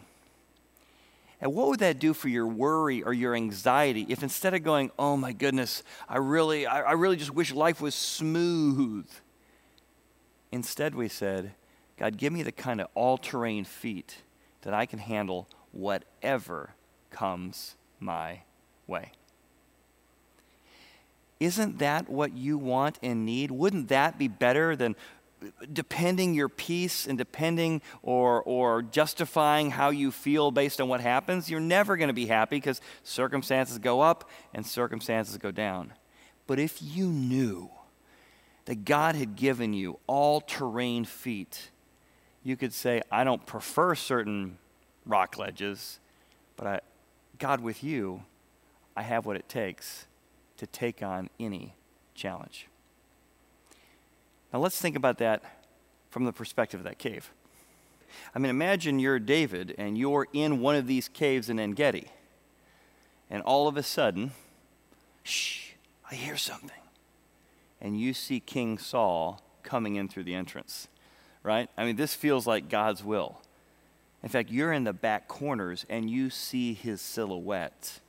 And 1.41 1.53
what 1.53 1.67
would 1.67 1.79
that 1.79 1.99
do 1.99 2.13
for 2.13 2.29
your 2.29 2.47
worry 2.47 3.03
or 3.03 3.11
your 3.11 3.35
anxiety 3.35 4.05
if 4.07 4.23
instead 4.23 4.53
of 4.53 4.63
going, 4.63 4.89
oh 4.97 5.17
my 5.17 5.33
goodness, 5.33 5.83
I 6.07 6.19
really, 6.19 6.65
I, 6.65 6.79
I 6.83 6.91
really 6.93 7.17
just 7.17 7.33
wish 7.33 7.51
life 7.51 7.81
was 7.81 7.93
smooth, 7.93 9.05
instead 10.49 10.95
we 10.95 11.09
said, 11.09 11.51
God, 11.97 12.15
give 12.15 12.31
me 12.31 12.41
the 12.41 12.53
kind 12.53 12.79
of 12.79 12.87
all 12.95 13.17
terrain 13.17 13.65
feet 13.65 14.19
that 14.61 14.73
I 14.73 14.85
can 14.85 14.99
handle 14.99 15.49
whatever 15.73 16.75
comes 17.11 17.75
my 17.99 18.43
way. 18.87 19.11
Isn't 21.45 21.77
that 21.77 22.09
what 22.09 22.35
you 22.35 22.57
want 22.57 22.97
and 23.03 23.23
need? 23.23 23.51
Wouldn't 23.51 23.89
that 23.89 24.17
be 24.17 24.27
better 24.27 24.75
than 24.75 24.95
uh, 25.43 25.49
depending 25.71 26.33
your 26.33 26.49
peace 26.49 27.05
and 27.05 27.19
depending 27.19 27.83
or, 28.01 28.41
or 28.41 28.81
justifying 28.81 29.69
how 29.69 29.91
you 29.91 30.09
feel 30.09 30.49
based 30.49 30.81
on 30.81 30.89
what 30.89 31.01
happens, 31.01 31.47
you're 31.47 31.59
never 31.59 31.97
going 31.97 32.07
to 32.07 32.15
be 32.15 32.25
happy 32.25 32.55
because 32.55 32.81
circumstances 33.03 33.77
go 33.77 34.01
up 34.01 34.27
and 34.55 34.65
circumstances 34.65 35.37
go 35.37 35.51
down. 35.51 35.93
But 36.47 36.57
if 36.57 36.81
you 36.81 37.09
knew 37.09 37.69
that 38.65 38.83
God 38.83 39.13
had 39.13 39.35
given 39.35 39.71
you 39.71 39.99
all 40.07 40.41
terrain 40.41 41.05
feet, 41.05 41.69
you 42.43 42.57
could 42.57 42.73
say, 42.73 43.03
I 43.11 43.23
don't 43.23 43.45
prefer 43.45 43.93
certain 43.93 44.57
rock 45.05 45.37
ledges, 45.37 45.99
but 46.57 46.65
I, 46.65 46.79
God, 47.37 47.59
with 47.59 47.83
you, 47.83 48.23
I 48.97 49.03
have 49.03 49.27
what 49.27 49.35
it 49.35 49.47
takes 49.47 50.07
to 50.57 50.67
take 50.67 51.03
on 51.03 51.29
any 51.39 51.75
challenge. 52.13 52.67
Now 54.53 54.59
let's 54.59 54.79
think 54.79 54.95
about 54.95 55.17
that 55.17 55.43
from 56.09 56.25
the 56.25 56.31
perspective 56.31 56.79
of 56.79 56.85
that 56.85 56.97
cave. 56.97 57.31
I 58.33 58.39
mean, 58.39 58.49
imagine 58.49 58.99
you're 58.99 59.19
David 59.19 59.75
and 59.77 59.97
you're 59.97 60.27
in 60.31 60.61
one 60.61 60.75
of 60.75 60.87
these 60.87 61.09
caves 61.09 61.49
in 61.49 61.59
En 61.59 61.71
Gedi, 61.71 62.07
and 63.29 63.43
all 63.43 63.67
of 63.67 63.75
a 63.75 63.83
sudden, 63.83 64.31
shh, 65.23 65.71
I 66.09 66.15
hear 66.15 66.37
something. 66.37 66.71
And 67.81 67.99
you 67.99 68.13
see 68.13 68.39
King 68.39 68.77
Saul 68.77 69.41
coming 69.63 69.95
in 69.95 70.07
through 70.07 70.23
the 70.23 70.35
entrance, 70.35 70.87
right? 71.43 71.69
I 71.77 71.83
mean, 71.83 71.97
this 71.97 72.13
feels 72.13 72.47
like 72.47 72.69
God's 72.69 73.03
will. 73.03 73.41
In 74.23 74.29
fact, 74.29 74.49
you're 74.49 74.71
in 74.71 74.85
the 74.85 74.93
back 74.93 75.27
corners 75.27 75.85
and 75.89 76.09
you 76.09 76.29
see 76.29 76.73
his 76.73 77.01
silhouette. 77.01 77.99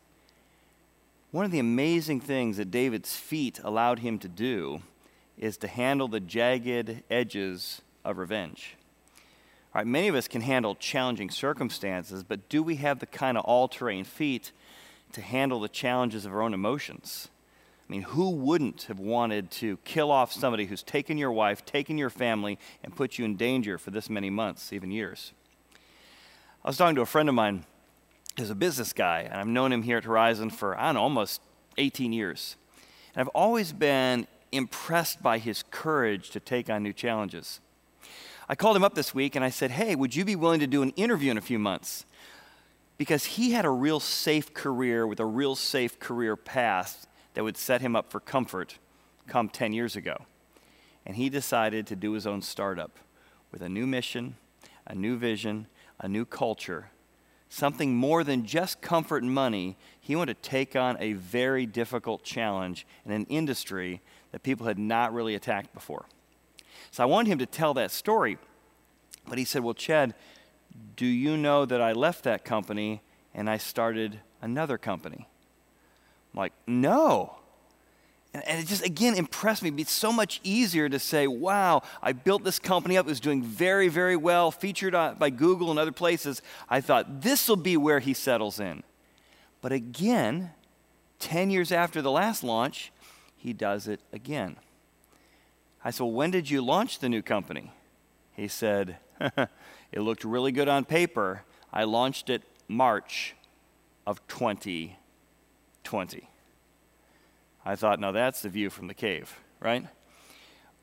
One 1.32 1.44
of 1.44 1.50
the 1.50 1.58
amazing 1.58 2.20
things 2.20 2.56
that 2.56 2.70
David's 2.70 3.16
feet 3.16 3.58
allowed 3.64 3.98
him 3.98 4.18
to 4.20 4.28
do 4.28 4.82
is 5.36 5.56
to 5.58 5.68
handle 5.68 6.08
the 6.08 6.20
jagged 6.20 7.02
edges 7.10 7.82
of 8.04 8.18
revenge. 8.18 8.76
All 9.74 9.80
right, 9.80 9.86
many 9.86 10.08
of 10.08 10.14
us 10.14 10.28
can 10.28 10.40
handle 10.40 10.74
challenging 10.76 11.28
circumstances, 11.28 12.22
but 12.22 12.48
do 12.48 12.62
we 12.62 12.76
have 12.76 13.00
the 13.00 13.06
kind 13.06 13.36
of 13.36 13.44
all 13.44 13.68
terrain 13.68 14.04
feet 14.04 14.52
to 15.12 15.20
handle 15.20 15.60
the 15.60 15.68
challenges 15.68 16.24
of 16.24 16.32
our 16.32 16.42
own 16.42 16.54
emotions? 16.54 17.28
I 17.86 17.92
mean, 17.92 18.02
who 18.02 18.30
wouldn't 18.30 18.84
have 18.84 18.98
wanted 18.98 19.50
to 19.52 19.76
kill 19.78 20.10
off 20.10 20.32
somebody 20.32 20.66
who's 20.66 20.82
taken 20.82 21.18
your 21.18 21.32
wife, 21.32 21.64
taken 21.64 21.98
your 21.98 22.10
family, 22.10 22.58
and 22.82 22.96
put 22.96 23.18
you 23.18 23.24
in 23.24 23.36
danger 23.36 23.78
for 23.78 23.90
this 23.90 24.08
many 24.08 24.30
months, 24.30 24.72
even 24.72 24.90
years? 24.90 25.32
I 26.64 26.68
was 26.68 26.76
talking 26.76 26.96
to 26.96 27.02
a 27.02 27.06
friend 27.06 27.28
of 27.28 27.34
mine 27.34 27.64
who's 28.38 28.50
a 28.50 28.54
business 28.54 28.92
guy, 28.92 29.20
and 29.20 29.34
I've 29.34 29.46
known 29.46 29.72
him 29.72 29.82
here 29.82 29.98
at 29.98 30.04
Horizon 30.04 30.50
for, 30.50 30.78
I 30.78 30.86
don't 30.86 30.96
know, 30.96 31.02
almost 31.02 31.40
18 31.78 32.12
years. 32.12 32.56
And 33.14 33.20
I've 33.20 33.28
always 33.28 33.72
been 33.72 34.26
impressed 34.52 35.22
by 35.22 35.38
his 35.38 35.64
courage 35.70 36.30
to 36.30 36.40
take 36.40 36.68
on 36.68 36.82
new 36.82 36.92
challenges. 36.92 37.60
I 38.48 38.54
called 38.54 38.76
him 38.76 38.84
up 38.84 38.94
this 38.94 39.14
week 39.14 39.34
and 39.34 39.44
I 39.44 39.50
said, 39.50 39.72
Hey, 39.72 39.96
would 39.96 40.14
you 40.14 40.24
be 40.24 40.36
willing 40.36 40.60
to 40.60 40.66
do 40.66 40.82
an 40.82 40.90
interview 40.90 41.30
in 41.30 41.38
a 41.38 41.42
few 41.42 41.58
months? 41.58 42.04
Because 42.98 43.24
he 43.24 43.52
had 43.52 43.64
a 43.64 43.70
real 43.70 44.00
safe 44.00 44.54
career 44.54 45.06
with 45.06 45.20
a 45.20 45.24
real 45.24 45.56
safe 45.56 45.98
career 45.98 46.36
path 46.36 47.06
that 47.34 47.42
would 47.42 47.56
set 47.56 47.80
him 47.80 47.96
up 47.96 48.10
for 48.10 48.20
comfort 48.20 48.78
come 49.26 49.48
10 49.48 49.72
years 49.72 49.96
ago. 49.96 50.16
And 51.04 51.16
he 51.16 51.28
decided 51.28 51.86
to 51.88 51.96
do 51.96 52.12
his 52.12 52.26
own 52.26 52.40
startup 52.40 52.98
with 53.50 53.62
a 53.62 53.68
new 53.68 53.86
mission, 53.86 54.36
a 54.86 54.94
new 54.94 55.16
vision, 55.16 55.66
a 56.00 56.08
new 56.08 56.24
culture, 56.24 56.90
something 57.48 57.94
more 57.94 58.24
than 58.24 58.44
just 58.44 58.80
comfort 58.80 59.22
and 59.22 59.32
money. 59.32 59.76
He 60.00 60.16
wanted 60.16 60.42
to 60.42 60.48
take 60.48 60.76
on 60.76 60.96
a 61.00 61.14
very 61.14 61.66
difficult 61.66 62.22
challenge 62.22 62.86
in 63.04 63.12
an 63.12 63.26
industry 63.28 64.00
that 64.32 64.42
people 64.42 64.66
had 64.66 64.78
not 64.78 65.12
really 65.14 65.34
attacked 65.34 65.72
before. 65.72 66.06
So 66.90 67.02
I 67.02 67.06
wanted 67.06 67.30
him 67.30 67.38
to 67.38 67.46
tell 67.46 67.74
that 67.74 67.90
story. 67.90 68.38
But 69.28 69.38
he 69.38 69.44
said, 69.44 69.62
Well, 69.62 69.74
Chad, 69.74 70.14
do 70.96 71.06
you 71.06 71.36
know 71.36 71.64
that 71.64 71.80
I 71.80 71.92
left 71.92 72.24
that 72.24 72.44
company 72.44 73.02
and 73.34 73.48
I 73.50 73.56
started 73.56 74.20
another 74.40 74.78
company? 74.78 75.28
I'm 76.32 76.38
like, 76.38 76.52
No. 76.66 77.38
And 78.44 78.60
it 78.60 78.66
just, 78.66 78.84
again, 78.84 79.14
impressed 79.14 79.62
me. 79.62 79.72
It's 79.78 79.92
so 79.92 80.12
much 80.12 80.40
easier 80.42 80.88
to 80.88 80.98
say, 80.98 81.26
wow, 81.26 81.82
I 82.02 82.12
built 82.12 82.44
this 82.44 82.58
company 82.58 82.96
up. 82.96 83.06
It 83.06 83.08
was 83.08 83.20
doing 83.20 83.42
very, 83.42 83.88
very 83.88 84.16
well, 84.16 84.50
featured 84.50 84.94
by 85.18 85.30
Google 85.30 85.70
and 85.70 85.78
other 85.78 85.92
places. 85.92 86.42
I 86.68 86.80
thought, 86.80 87.22
this 87.22 87.48
will 87.48 87.56
be 87.56 87.76
where 87.76 88.00
he 88.00 88.14
settles 88.14 88.58
in. 88.58 88.82
But 89.62 89.72
again, 89.72 90.50
10 91.18 91.50
years 91.50 91.72
after 91.72 92.02
the 92.02 92.10
last 92.10 92.44
launch, 92.44 92.92
he 93.36 93.52
does 93.52 93.88
it 93.88 94.00
again. 94.12 94.56
I 95.84 95.90
said, 95.90 96.04
well, 96.04 96.12
when 96.12 96.30
did 96.30 96.50
you 96.50 96.62
launch 96.62 96.98
the 96.98 97.08
new 97.08 97.22
company? 97.22 97.72
He 98.34 98.48
said, 98.48 98.96
it 99.20 100.00
looked 100.00 100.24
really 100.24 100.52
good 100.52 100.68
on 100.68 100.84
paper. 100.84 101.42
I 101.72 101.84
launched 101.84 102.28
it 102.28 102.42
March 102.68 103.34
of 104.06 104.26
2020. 104.28 106.28
I 107.66 107.74
thought, 107.74 107.98
now 107.98 108.12
that's 108.12 108.42
the 108.42 108.48
view 108.48 108.70
from 108.70 108.86
the 108.86 108.94
cave, 108.94 109.40
right? 109.58 109.84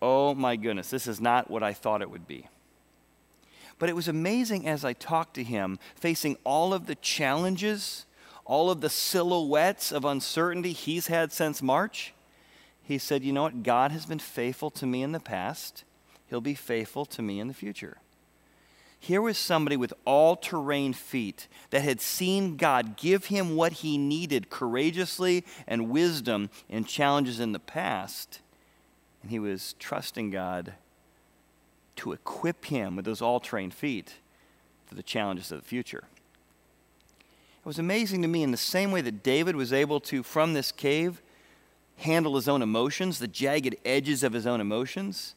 Oh 0.01 0.35
my 0.35 0.57
goodness, 0.57 0.89
this 0.89 1.07
is 1.07 1.21
not 1.21 1.49
what 1.49 1.63
I 1.63 1.71
thought 1.71 2.01
it 2.01 2.11
would 2.11 2.27
be. 2.27 2.49
But 3.79 3.87
it 3.87 3.95
was 3.95 4.09
amazing 4.09 4.67
as 4.67 4.83
I 4.83 4.91
talked 4.91 5.33
to 5.35 5.43
him, 5.43 5.79
facing 5.95 6.35
all 6.43 6.73
of 6.73 6.85
the 6.85 6.95
challenges, 6.95 8.05
all 8.43 8.69
of 8.69 8.81
the 8.81 8.89
silhouettes 8.89 9.93
of 9.93 10.03
uncertainty 10.03 10.73
he's 10.73 11.07
had 11.07 11.31
since 11.31 11.61
March. 11.61 12.13
He 12.83 12.97
said, 12.97 13.23
You 13.23 13.31
know 13.31 13.43
what? 13.43 13.63
God 13.63 13.91
has 13.91 14.05
been 14.05 14.19
faithful 14.19 14.69
to 14.71 14.85
me 14.85 15.03
in 15.03 15.13
the 15.13 15.21
past, 15.21 15.85
He'll 16.27 16.41
be 16.41 16.53
faithful 16.55 17.05
to 17.05 17.21
me 17.21 17.39
in 17.39 17.47
the 17.47 17.53
future. 17.53 17.97
Here 19.03 19.21
was 19.21 19.37
somebody 19.37 19.75
with 19.75 19.93
all 20.05 20.37
terrain 20.37 20.93
feet 20.93 21.49
that 21.71 21.81
had 21.81 21.99
seen 21.99 22.55
God 22.55 22.95
give 22.95 23.25
him 23.25 23.57
what 23.57 23.73
he 23.73 23.97
needed 23.97 24.49
courageously 24.49 25.43
and 25.67 25.89
wisdom 25.89 26.49
in 26.69 26.85
challenges 26.85 27.41
in 27.41 27.51
the 27.51 27.59
past. 27.59 28.39
And 29.21 29.29
he 29.29 29.39
was 29.39 29.75
trusting 29.77 30.29
God 30.29 30.75
to 31.97 32.13
equip 32.13 32.63
him 32.63 32.95
with 32.95 33.03
those 33.03 33.21
all 33.21 33.41
terrain 33.41 33.71
feet 33.71 34.19
for 34.85 34.95
the 34.95 35.03
challenges 35.03 35.51
of 35.51 35.59
the 35.59 35.67
future. 35.67 36.05
It 37.19 37.65
was 37.65 37.79
amazing 37.79 38.21
to 38.21 38.29
me 38.29 38.41
in 38.41 38.51
the 38.51 38.57
same 38.57 38.89
way 38.89 39.01
that 39.01 39.21
David 39.21 39.57
was 39.57 39.73
able 39.73 39.99
to, 39.99 40.23
from 40.23 40.53
this 40.53 40.71
cave, 40.71 41.21
handle 41.97 42.37
his 42.37 42.47
own 42.47 42.61
emotions, 42.61 43.19
the 43.19 43.27
jagged 43.27 43.75
edges 43.83 44.23
of 44.23 44.31
his 44.31 44.47
own 44.47 44.61
emotions 44.61 45.35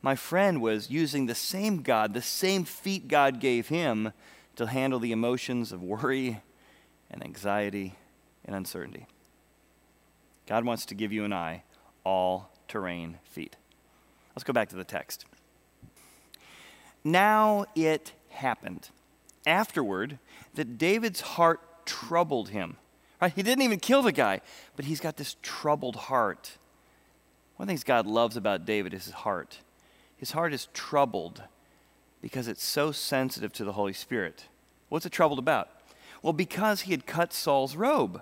my 0.00 0.14
friend 0.14 0.60
was 0.60 0.90
using 0.90 1.26
the 1.26 1.34
same 1.34 1.82
God, 1.82 2.14
the 2.14 2.22
same 2.22 2.64
feet 2.64 3.08
God 3.08 3.40
gave 3.40 3.68
him 3.68 4.12
to 4.56 4.66
handle 4.66 5.00
the 5.00 5.12
emotions 5.12 5.72
of 5.72 5.82
worry 5.82 6.40
and 7.10 7.22
anxiety 7.24 7.94
and 8.44 8.54
uncertainty. 8.54 9.06
God 10.46 10.64
wants 10.64 10.86
to 10.86 10.94
give 10.94 11.12
you 11.12 11.24
and 11.24 11.34
I 11.34 11.64
all 12.04 12.50
terrain 12.68 13.18
feet. 13.24 13.56
Let's 14.34 14.44
go 14.44 14.52
back 14.52 14.68
to 14.70 14.76
the 14.76 14.84
text. 14.84 15.24
Now 17.02 17.66
it 17.74 18.12
happened 18.30 18.90
afterward 19.46 20.18
that 20.54 20.78
David's 20.78 21.20
heart 21.20 21.60
troubled 21.86 22.50
him. 22.50 22.76
Right? 23.20 23.32
He 23.34 23.42
didn't 23.42 23.62
even 23.62 23.80
kill 23.80 24.02
the 24.02 24.12
guy, 24.12 24.42
but 24.76 24.84
he's 24.84 25.00
got 25.00 25.16
this 25.16 25.36
troubled 25.42 25.96
heart. 25.96 26.56
One 27.56 27.64
of 27.64 27.66
the 27.66 27.70
things 27.72 27.82
God 27.82 28.06
loves 28.06 28.36
about 28.36 28.64
David 28.64 28.94
is 28.94 29.06
his 29.06 29.14
heart 29.14 29.58
his 30.18 30.32
heart 30.32 30.52
is 30.52 30.68
troubled 30.74 31.42
because 32.20 32.48
it's 32.48 32.64
so 32.64 32.92
sensitive 32.92 33.52
to 33.54 33.64
the 33.64 33.72
Holy 33.72 33.92
Spirit. 33.92 34.46
What's 34.88 35.06
it 35.06 35.12
troubled 35.12 35.38
about? 35.38 35.70
Well, 36.22 36.32
because 36.32 36.82
he 36.82 36.90
had 36.90 37.06
cut 37.06 37.32
Saul's 37.32 37.76
robe. 37.76 38.20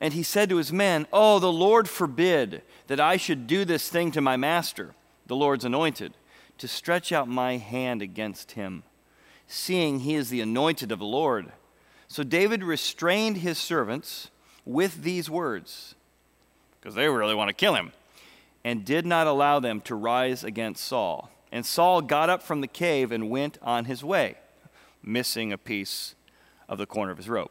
And 0.00 0.14
he 0.14 0.22
said 0.22 0.48
to 0.50 0.56
his 0.56 0.72
men, 0.72 1.06
Oh, 1.12 1.38
the 1.38 1.52
Lord 1.52 1.88
forbid 1.88 2.62
that 2.86 3.00
I 3.00 3.16
should 3.16 3.46
do 3.46 3.64
this 3.64 3.88
thing 3.88 4.10
to 4.12 4.20
my 4.20 4.36
master, 4.36 4.94
the 5.26 5.36
Lord's 5.36 5.64
anointed, 5.64 6.14
to 6.58 6.68
stretch 6.68 7.12
out 7.12 7.28
my 7.28 7.56
hand 7.56 8.02
against 8.02 8.52
him, 8.52 8.82
seeing 9.46 10.00
he 10.00 10.14
is 10.14 10.30
the 10.30 10.40
anointed 10.40 10.92
of 10.92 10.98
the 10.98 11.04
Lord. 11.04 11.52
So 12.06 12.22
David 12.22 12.62
restrained 12.62 13.38
his 13.38 13.58
servants 13.58 14.30
with 14.64 15.02
these 15.02 15.28
words, 15.28 15.94
because 16.80 16.94
they 16.94 17.08
really 17.08 17.34
want 17.34 17.48
to 17.48 17.54
kill 17.54 17.74
him 17.74 17.92
and 18.64 18.84
did 18.84 19.06
not 19.06 19.26
allow 19.26 19.60
them 19.60 19.80
to 19.82 19.94
rise 19.94 20.44
against 20.44 20.84
Saul. 20.84 21.30
And 21.50 21.64
Saul 21.64 22.02
got 22.02 22.28
up 22.28 22.42
from 22.42 22.60
the 22.60 22.66
cave 22.66 23.12
and 23.12 23.30
went 23.30 23.58
on 23.62 23.86
his 23.86 24.04
way, 24.04 24.36
missing 25.02 25.52
a 25.52 25.58
piece 25.58 26.14
of 26.68 26.78
the 26.78 26.86
corner 26.86 27.10
of 27.10 27.16
his 27.16 27.28
robe. 27.28 27.50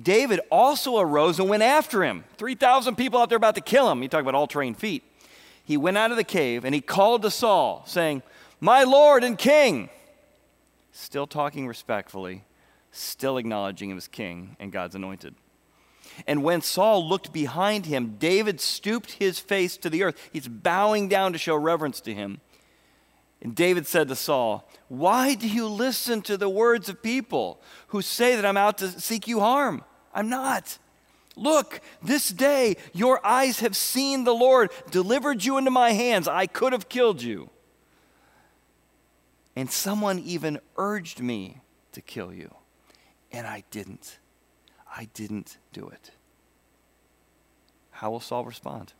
David 0.00 0.40
also 0.50 0.98
arose 0.98 1.38
and 1.38 1.48
went 1.48 1.62
after 1.62 2.02
him. 2.02 2.24
3,000 2.36 2.96
people 2.96 3.20
out 3.20 3.28
there 3.28 3.36
about 3.36 3.54
to 3.54 3.60
kill 3.60 3.90
him. 3.90 4.02
You 4.02 4.08
talk 4.08 4.22
about 4.22 4.34
all 4.34 4.46
terrain 4.46 4.74
feet. 4.74 5.04
He 5.64 5.76
went 5.76 5.96
out 5.96 6.10
of 6.10 6.16
the 6.16 6.24
cave 6.24 6.64
and 6.64 6.74
he 6.74 6.80
called 6.80 7.22
to 7.22 7.30
Saul, 7.30 7.84
saying, 7.86 8.22
My 8.60 8.82
Lord 8.82 9.22
and 9.22 9.38
King. 9.38 9.88
Still 10.92 11.26
talking 11.26 11.66
respectfully, 11.66 12.44
still 12.92 13.36
acknowledging 13.36 13.90
him 13.90 13.96
as 13.96 14.08
king 14.08 14.56
and 14.60 14.70
God's 14.70 14.94
anointed. 14.94 15.34
And 16.26 16.42
when 16.42 16.60
Saul 16.60 17.06
looked 17.06 17.32
behind 17.32 17.86
him, 17.86 18.16
David 18.18 18.60
stooped 18.60 19.12
his 19.12 19.38
face 19.38 19.76
to 19.78 19.90
the 19.90 20.02
earth. 20.02 20.30
He's 20.32 20.48
bowing 20.48 21.08
down 21.08 21.32
to 21.32 21.38
show 21.38 21.56
reverence 21.56 22.00
to 22.02 22.14
him. 22.14 22.40
And 23.42 23.54
David 23.54 23.86
said 23.86 24.08
to 24.08 24.16
Saul, 24.16 24.68
Why 24.88 25.34
do 25.34 25.46
you 25.46 25.68
listen 25.68 26.22
to 26.22 26.36
the 26.36 26.48
words 26.48 26.88
of 26.88 27.02
people 27.02 27.60
who 27.88 28.00
say 28.00 28.36
that 28.36 28.46
I'm 28.46 28.56
out 28.56 28.78
to 28.78 28.88
seek 29.00 29.28
you 29.28 29.40
harm? 29.40 29.84
I'm 30.14 30.28
not. 30.28 30.78
Look, 31.36 31.80
this 32.02 32.28
day 32.28 32.76
your 32.92 33.24
eyes 33.26 33.60
have 33.60 33.76
seen 33.76 34.24
the 34.24 34.34
Lord 34.34 34.70
delivered 34.90 35.44
you 35.44 35.58
into 35.58 35.70
my 35.70 35.92
hands. 35.92 36.28
I 36.28 36.46
could 36.46 36.72
have 36.72 36.88
killed 36.88 37.22
you. 37.22 37.50
And 39.56 39.70
someone 39.70 40.18
even 40.20 40.58
urged 40.76 41.20
me 41.20 41.60
to 41.92 42.00
kill 42.00 42.32
you, 42.32 42.52
and 43.30 43.46
I 43.46 43.64
didn't. 43.70 44.18
I 44.96 45.08
didn't 45.12 45.58
do 45.72 45.88
it. 45.88 46.12
How 47.90 48.10
will 48.12 48.20
Saul 48.20 48.44
respond? 48.44 48.92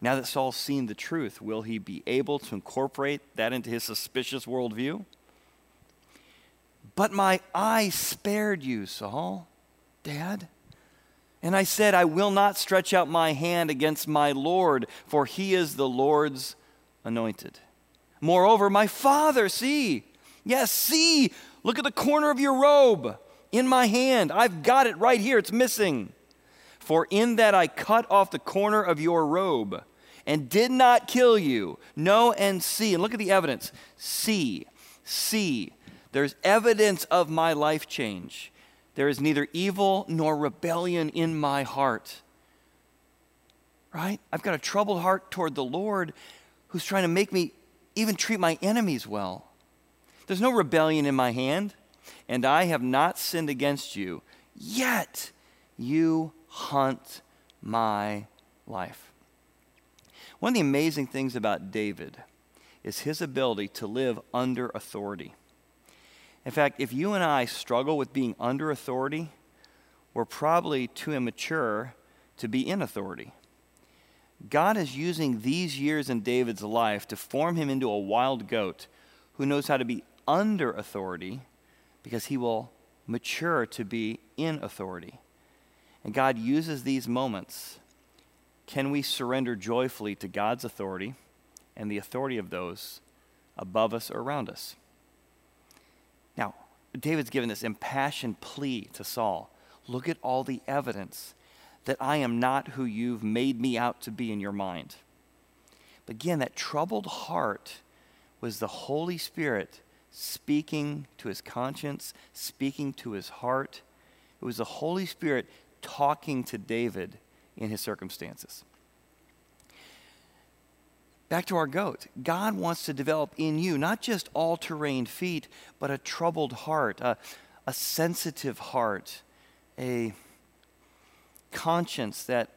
Now 0.00 0.14
that 0.14 0.26
Saul's 0.26 0.56
seen 0.56 0.86
the 0.86 0.94
truth, 0.94 1.42
will 1.42 1.62
he 1.62 1.78
be 1.78 2.04
able 2.06 2.38
to 2.38 2.54
incorporate 2.54 3.20
that 3.34 3.52
into 3.52 3.68
his 3.68 3.82
suspicious 3.82 4.46
worldview? 4.46 5.04
But 6.94 7.12
my 7.12 7.40
eye 7.54 7.88
spared 7.88 8.62
you, 8.62 8.86
Saul, 8.86 9.48
Dad. 10.04 10.48
And 11.42 11.56
I 11.56 11.64
said, 11.64 11.94
I 11.94 12.04
will 12.04 12.30
not 12.30 12.56
stretch 12.56 12.92
out 12.92 13.08
my 13.08 13.32
hand 13.32 13.70
against 13.70 14.06
my 14.06 14.32
Lord, 14.32 14.86
for 15.06 15.26
he 15.26 15.54
is 15.54 15.76
the 15.76 15.88
Lord's 15.88 16.54
anointed. 17.04 17.58
Moreover, 18.20 18.70
my 18.70 18.86
father, 18.86 19.48
see, 19.48 20.04
yes, 20.44 20.70
see, 20.70 21.32
look 21.62 21.78
at 21.78 21.84
the 21.84 21.92
corner 21.92 22.30
of 22.30 22.40
your 22.40 22.54
robe 22.54 23.16
in 23.52 23.66
my 23.66 23.86
hand. 23.86 24.32
I've 24.32 24.62
got 24.62 24.86
it 24.86 24.96
right 24.98 25.20
here, 25.20 25.38
it's 25.38 25.52
missing. 25.52 26.12
For 26.78 27.06
in 27.10 27.36
that 27.36 27.54
I 27.54 27.66
cut 27.66 28.06
off 28.10 28.30
the 28.30 28.38
corner 28.38 28.82
of 28.82 29.00
your 29.00 29.26
robe 29.26 29.84
and 30.26 30.48
did 30.48 30.70
not 30.70 31.08
kill 31.08 31.38
you. 31.38 31.78
Know 31.96 32.32
and 32.32 32.62
see. 32.62 32.94
And 32.94 33.02
look 33.02 33.12
at 33.12 33.18
the 33.18 33.30
evidence. 33.30 33.72
See, 33.96 34.66
see. 35.04 35.72
There's 36.12 36.34
evidence 36.44 37.04
of 37.04 37.28
my 37.28 37.52
life 37.52 37.86
change. 37.86 38.52
There 38.94 39.08
is 39.08 39.20
neither 39.20 39.48
evil 39.52 40.04
nor 40.08 40.36
rebellion 40.36 41.08
in 41.10 41.38
my 41.38 41.62
heart. 41.62 42.22
Right? 43.94 44.20
I've 44.32 44.42
got 44.42 44.54
a 44.54 44.58
troubled 44.58 45.02
heart 45.02 45.30
toward 45.30 45.54
the 45.54 45.64
Lord 45.64 46.12
who's 46.68 46.84
trying 46.84 47.04
to 47.04 47.08
make 47.08 47.32
me 47.32 47.52
even 47.94 48.16
treat 48.16 48.40
my 48.40 48.58
enemies 48.60 49.06
well. 49.06 49.48
There's 50.26 50.40
no 50.40 50.52
rebellion 50.52 51.06
in 51.06 51.14
my 51.14 51.32
hand, 51.32 51.74
and 52.28 52.44
I 52.44 52.64
have 52.64 52.82
not 52.82 53.18
sinned 53.18 53.50
against 53.50 53.96
you, 53.96 54.22
yet 54.54 55.32
you 55.76 56.32
hunt 56.48 57.22
my 57.62 58.26
life. 58.66 59.12
One 60.38 60.50
of 60.50 60.54
the 60.54 60.60
amazing 60.60 61.08
things 61.08 61.34
about 61.34 61.70
David 61.70 62.18
is 62.84 63.00
his 63.00 63.20
ability 63.20 63.68
to 63.68 63.86
live 63.86 64.20
under 64.32 64.70
authority. 64.74 65.34
In 66.44 66.52
fact, 66.52 66.80
if 66.80 66.92
you 66.92 67.12
and 67.12 67.24
I 67.24 67.44
struggle 67.44 67.98
with 67.98 68.12
being 68.12 68.34
under 68.38 68.70
authority, 68.70 69.30
we're 70.14 70.24
probably 70.24 70.86
too 70.86 71.12
immature 71.12 71.94
to 72.38 72.48
be 72.48 72.66
in 72.66 72.80
authority. 72.80 73.32
God 74.48 74.76
is 74.76 74.96
using 74.96 75.40
these 75.40 75.78
years 75.80 76.08
in 76.08 76.20
David's 76.20 76.62
life 76.62 77.08
to 77.08 77.16
form 77.16 77.56
him 77.56 77.68
into 77.68 77.90
a 77.90 77.98
wild 77.98 78.46
goat 78.46 78.86
who 79.34 79.46
knows 79.46 79.66
how 79.66 79.76
to 79.76 79.84
be 79.84 80.04
under 80.26 80.72
authority 80.72 81.40
because 82.08 82.24
he 82.24 82.38
will 82.38 82.72
mature 83.06 83.66
to 83.66 83.84
be 83.84 84.18
in 84.38 84.58
authority. 84.62 85.20
And 86.02 86.14
God 86.14 86.38
uses 86.38 86.82
these 86.82 87.06
moments. 87.06 87.80
Can 88.66 88.90
we 88.90 89.02
surrender 89.02 89.54
joyfully 89.54 90.14
to 90.14 90.26
God's 90.26 90.64
authority 90.64 91.16
and 91.76 91.90
the 91.90 91.98
authority 91.98 92.38
of 92.38 92.48
those 92.48 93.02
above 93.58 93.92
us 93.92 94.10
or 94.10 94.20
around 94.20 94.48
us? 94.48 94.74
Now, 96.34 96.54
David's 96.98 97.28
given 97.28 97.50
this 97.50 97.62
impassioned 97.62 98.40
plea 98.40 98.88
to 98.94 99.04
Saul 99.04 99.50
look 99.86 100.08
at 100.08 100.16
all 100.22 100.44
the 100.44 100.62
evidence 100.66 101.34
that 101.84 101.98
I 102.00 102.16
am 102.16 102.40
not 102.40 102.68
who 102.68 102.86
you've 102.86 103.22
made 103.22 103.60
me 103.60 103.76
out 103.76 104.00
to 104.00 104.10
be 104.10 104.32
in 104.32 104.40
your 104.40 104.52
mind. 104.52 104.94
But 106.06 106.14
again, 106.14 106.38
that 106.38 106.56
troubled 106.56 107.04
heart 107.04 107.80
was 108.40 108.60
the 108.60 108.66
Holy 108.66 109.18
Spirit 109.18 109.82
speaking 110.18 111.06
to 111.16 111.28
his 111.28 111.40
conscience, 111.40 112.12
speaking 112.32 112.92
to 112.92 113.12
his 113.12 113.28
heart. 113.28 113.82
It 114.42 114.44
was 114.44 114.56
the 114.56 114.64
Holy 114.64 115.06
Spirit 115.06 115.46
talking 115.80 116.42
to 116.44 116.58
David 116.58 117.18
in 117.56 117.70
his 117.70 117.80
circumstances. 117.80 118.64
Back 121.28 121.46
to 121.46 121.56
our 121.56 121.68
goat. 121.68 122.08
God 122.20 122.54
wants 122.54 122.84
to 122.86 122.92
develop 122.92 123.32
in 123.36 123.60
you 123.60 123.78
not 123.78 124.00
just 124.00 124.28
all 124.34 124.56
terrain 124.56 125.06
feet, 125.06 125.46
but 125.78 125.90
a 125.90 125.98
troubled 125.98 126.52
heart, 126.52 127.00
a, 127.00 127.16
a 127.66 127.72
sensitive 127.72 128.58
heart, 128.58 129.22
a 129.78 130.14
conscience 131.52 132.24
that 132.24 132.48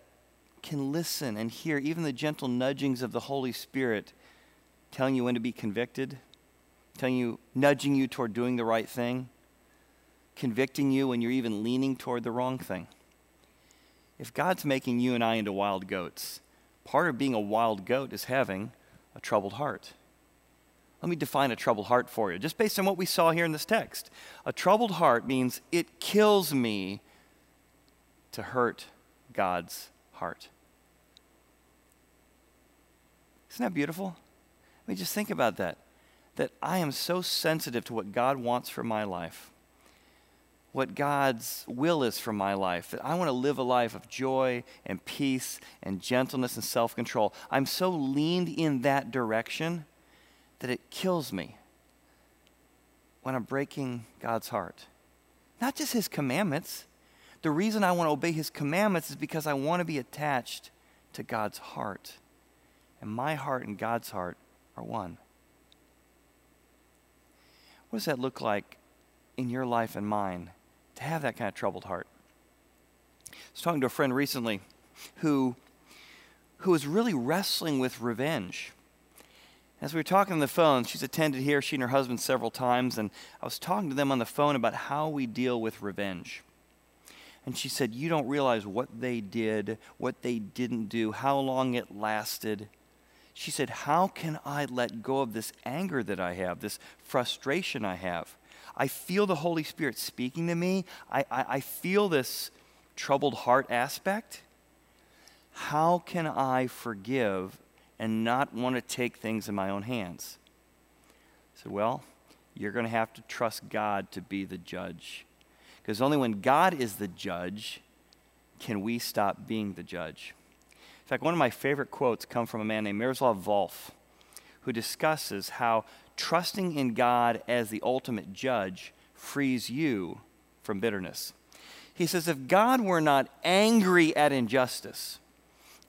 can 0.64 0.92
listen 0.92 1.38
and 1.38 1.52
hear 1.52 1.78
even 1.78 2.04
the 2.04 2.14
gentle 2.14 2.48
nudgings 2.48 3.04
of 3.04 3.12
the 3.12 3.22
Holy 3.22 3.52
Spirit 3.52 4.14
telling 4.90 5.16
you 5.16 5.26
when 5.26 5.36
to 5.36 5.40
be 5.40 5.52
convicted, 5.52 6.18
telling 6.98 7.16
you, 7.16 7.40
nudging 7.56 7.96
you 7.96 8.08
toward 8.08 8.34
doing 8.34 8.56
the 8.56 8.66
right 8.66 8.88
thing, 8.88 9.30
convicting 10.36 10.92
you 10.92 11.08
when 11.08 11.22
you're 11.22 11.32
even 11.32 11.64
leaning 11.64 11.96
toward 11.96 12.24
the 12.24 12.32
wrong 12.32 12.58
thing. 12.58 12.88
If 14.20 14.34
God's 14.34 14.66
making 14.66 15.00
you 15.00 15.16
and 15.16 15.24
I 15.24 15.36
into 15.36 15.52
wild 15.52 15.88
goats, 15.88 16.42
part 16.84 17.10
of 17.10 17.18
being 17.18 17.34
a 17.34 17.40
wild 17.40 17.86
goat 17.86 18.14
is 18.14 18.26
having 18.26 18.72
a 19.16 19.20
troubled 19.20 19.54
heart. 19.54 19.94
Let 21.02 21.10
me 21.10 21.16
define 21.16 21.50
a 21.50 21.56
troubled 21.56 21.88
heart 21.88 22.10
for 22.10 22.32
you, 22.32 22.38
just 22.38 22.58
based 22.58 22.78
on 22.78 22.86
what 22.86 22.98
we 22.98 23.08
saw 23.08 23.32
here 23.32 23.46
in 23.46 23.52
this 23.52 23.66
text. 23.66 24.12
A 24.46 24.54
troubled 24.54 24.92
heart 24.92 25.26
means 25.26 25.62
it 25.72 26.00
kills 26.00 26.54
me 26.54 27.02
to 28.32 28.44
hurt 28.44 28.86
God's 29.34 29.90
heart. 30.14 30.50
Isn't 33.52 33.64
that 33.64 33.74
beautiful? 33.74 34.16
I 34.18 34.92
mean, 34.92 34.98
just 34.98 35.14
think 35.14 35.32
about 35.32 35.58
that. 35.58 35.78
That 36.36 36.52
I 36.62 36.78
am 36.78 36.92
so 36.92 37.22
sensitive 37.22 37.86
to 37.86 37.94
what 37.94 38.12
God 38.12 38.38
wants 38.38 38.70
for 38.70 38.84
my 38.84 39.04
life, 39.04 39.52
what 40.72 40.96
God's 40.96 41.66
will 41.68 42.04
is 42.04 42.20
for 42.20 42.32
my 42.32 42.54
life, 42.54 42.92
that 42.92 43.04
I 43.04 43.16
want 43.16 43.28
to 43.28 43.34
live 43.34 43.58
a 43.58 43.64
life 43.64 43.96
of 43.96 44.08
joy 44.08 44.64
and 44.86 45.04
peace 45.06 45.60
and 45.84 46.02
gentleness 46.02 46.56
and 46.56 46.64
self 46.64 46.96
control. 46.96 47.34
I'm 47.50 47.66
so 47.66 47.90
leaned 47.90 48.50
in 48.50 48.82
that 48.82 49.12
direction 49.12 49.86
that 50.60 50.70
it 50.70 50.90
kills 50.90 51.34
me 51.34 51.58
when 53.22 53.36
I'm 53.36 53.44
breaking 53.44 54.06
God's 54.20 54.50
heart. 54.50 54.86
Not 55.60 55.76
just 55.76 55.94
His 55.94 56.08
commandments. 56.08 56.86
The 57.42 57.52
reason 57.52 57.84
I 57.84 57.92
want 57.92 58.08
to 58.08 58.12
obey 58.12 58.32
His 58.32 58.50
commandments 58.50 59.10
is 59.10 59.16
because 59.16 59.48
I 59.48 59.54
want 59.54 59.80
to 59.80 59.86
be 59.86 59.98
attached 59.98 60.72
to 61.14 61.24
God's 61.24 61.58
heart. 61.58 62.14
And 63.02 63.10
my 63.10 63.36
heart 63.36 63.66
and 63.66 63.78
God's 63.78 64.12
heart 64.12 64.38
are 64.78 64.84
one. 64.84 65.18
What 67.92 67.98
does 67.98 68.06
that 68.06 68.20
look 68.20 68.40
like 68.40 68.78
in 69.36 69.50
your 69.50 69.66
life 69.66 69.98
and 69.98 70.08
mine 70.08 70.52
to 70.96 71.04
have 71.04 71.24
that 71.24 71.36
kind 71.36 71.50
of 71.50 71.54
troubled 71.54 71.84
heart? 71.84 72.08
I 73.30 73.36
was 73.54 73.62
talking 73.62 73.82
to 73.82 73.88
a 73.88 73.90
friend 73.90 74.16
recently 74.16 74.62
who, 75.18 75.58
who 76.60 76.72
was 76.72 76.88
really 76.88 77.14
wrestling 77.14 77.80
with 77.80 78.00
revenge. 78.00 78.72
As 79.82 79.94
we 79.94 80.00
were 80.00 80.04
talking 80.04 80.32
on 80.32 80.40
the 80.40 80.48
phone, 80.48 80.86
she's 80.86 81.04
attended 81.04 81.42
here, 81.42 81.62
she 81.62 81.76
and 81.76 81.84
her 81.84 81.90
husband, 81.90 82.22
several 82.22 82.50
times, 82.50 82.98
and 82.98 83.12
I 83.42 83.46
was 83.46 83.60
talking 83.60 83.90
to 83.90 83.96
them 83.96 84.10
on 84.10 84.20
the 84.20 84.26
phone 84.26 84.56
about 84.56 84.74
how 84.74 85.10
we 85.10 85.26
deal 85.26 85.60
with 85.60 85.82
revenge. 85.82 86.44
And 87.46 87.58
she 87.58 87.68
said, 87.68 87.94
You 87.94 88.08
don't 88.08 88.28
realize 88.28 88.66
what 88.66 88.88
they 89.02 89.20
did, 89.20 89.78
what 89.98 90.22
they 90.22 90.40
didn't 90.40 90.86
do, 90.86 91.12
how 91.12 91.38
long 91.40 91.74
it 91.74 91.94
lasted. 91.94 92.70
She 93.34 93.52
said, 93.52 93.70
How 93.70 94.08
can 94.08 94.40
I 94.46 94.66
let 94.66 95.02
go 95.02 95.22
of 95.22 95.34
this 95.34 95.54
anger 95.66 96.04
that 96.04 96.20
I 96.20 96.34
have, 96.34 96.60
this 96.60 96.80
frustration 97.04 97.86
I 97.86 97.96
have? 97.96 98.36
I 98.76 98.88
feel 98.88 99.26
the 99.26 99.36
Holy 99.36 99.64
Spirit 99.64 99.98
speaking 99.98 100.48
to 100.48 100.56
me. 100.56 100.86
I, 101.12 101.26
I, 101.32 101.46
I 101.48 101.60
feel 101.60 102.10
this 102.10 102.52
troubled 102.96 103.34
heart 103.34 103.68
aspect. 103.70 104.42
How 105.54 106.00
can 106.00 106.28
I 106.28 106.68
forgive 106.68 107.58
and 108.00 108.24
not 108.24 108.54
want 108.54 108.76
to 108.76 108.82
take 108.82 109.18
things 109.18 109.50
in 109.50 109.56
my 109.56 109.70
own 109.70 109.84
hands? 109.84 110.38
I 111.56 111.64
said, 111.64 111.72
Well, 111.72 112.04
you're 112.56 112.72
going 112.72 112.86
to 112.86 112.92
have 112.92 113.14
to 113.14 113.22
trust 113.24 113.70
God 113.70 114.12
to 114.12 114.22
be 114.22 114.46
the 114.46 114.58
judge. 114.58 115.26
Because 115.82 116.02
only 116.02 116.18
when 116.18 116.42
God 116.42 116.74
is 116.74 116.96
the 116.96 117.08
judge 117.08 117.82
can 118.60 118.82
we 118.82 119.00
stop 119.00 119.48
being 119.48 119.74
the 119.74 119.84
judge. 119.84 120.36
In 121.12 121.16
fact, 121.16 121.24
one 121.26 121.34
of 121.34 121.40
my 121.40 121.50
favorite 121.50 121.92
quotes 121.92 122.24
come 122.24 122.46
from 122.46 122.62
a 122.62 122.64
man 122.64 122.86
named 122.86 122.98
Miroslav 122.98 123.36
Volf, 123.36 123.90
who 124.62 124.72
discusses 124.72 125.50
how 125.50 125.84
trusting 126.16 126.78
in 126.78 126.94
God 126.94 127.44
as 127.50 127.70
the 127.70 127.82
ultimate 127.84 128.32
judge 128.32 128.94
frees 129.14 129.70
you 129.70 130.22
from 130.64 130.80
bitterness. 130.80 131.34
He 131.94 132.06
says, 132.06 132.30
if 132.30 132.48
God 132.48 132.80
were 132.80 133.02
not 133.02 133.28
angry 133.44 134.16
at 134.16 134.32
injustice 134.32 135.20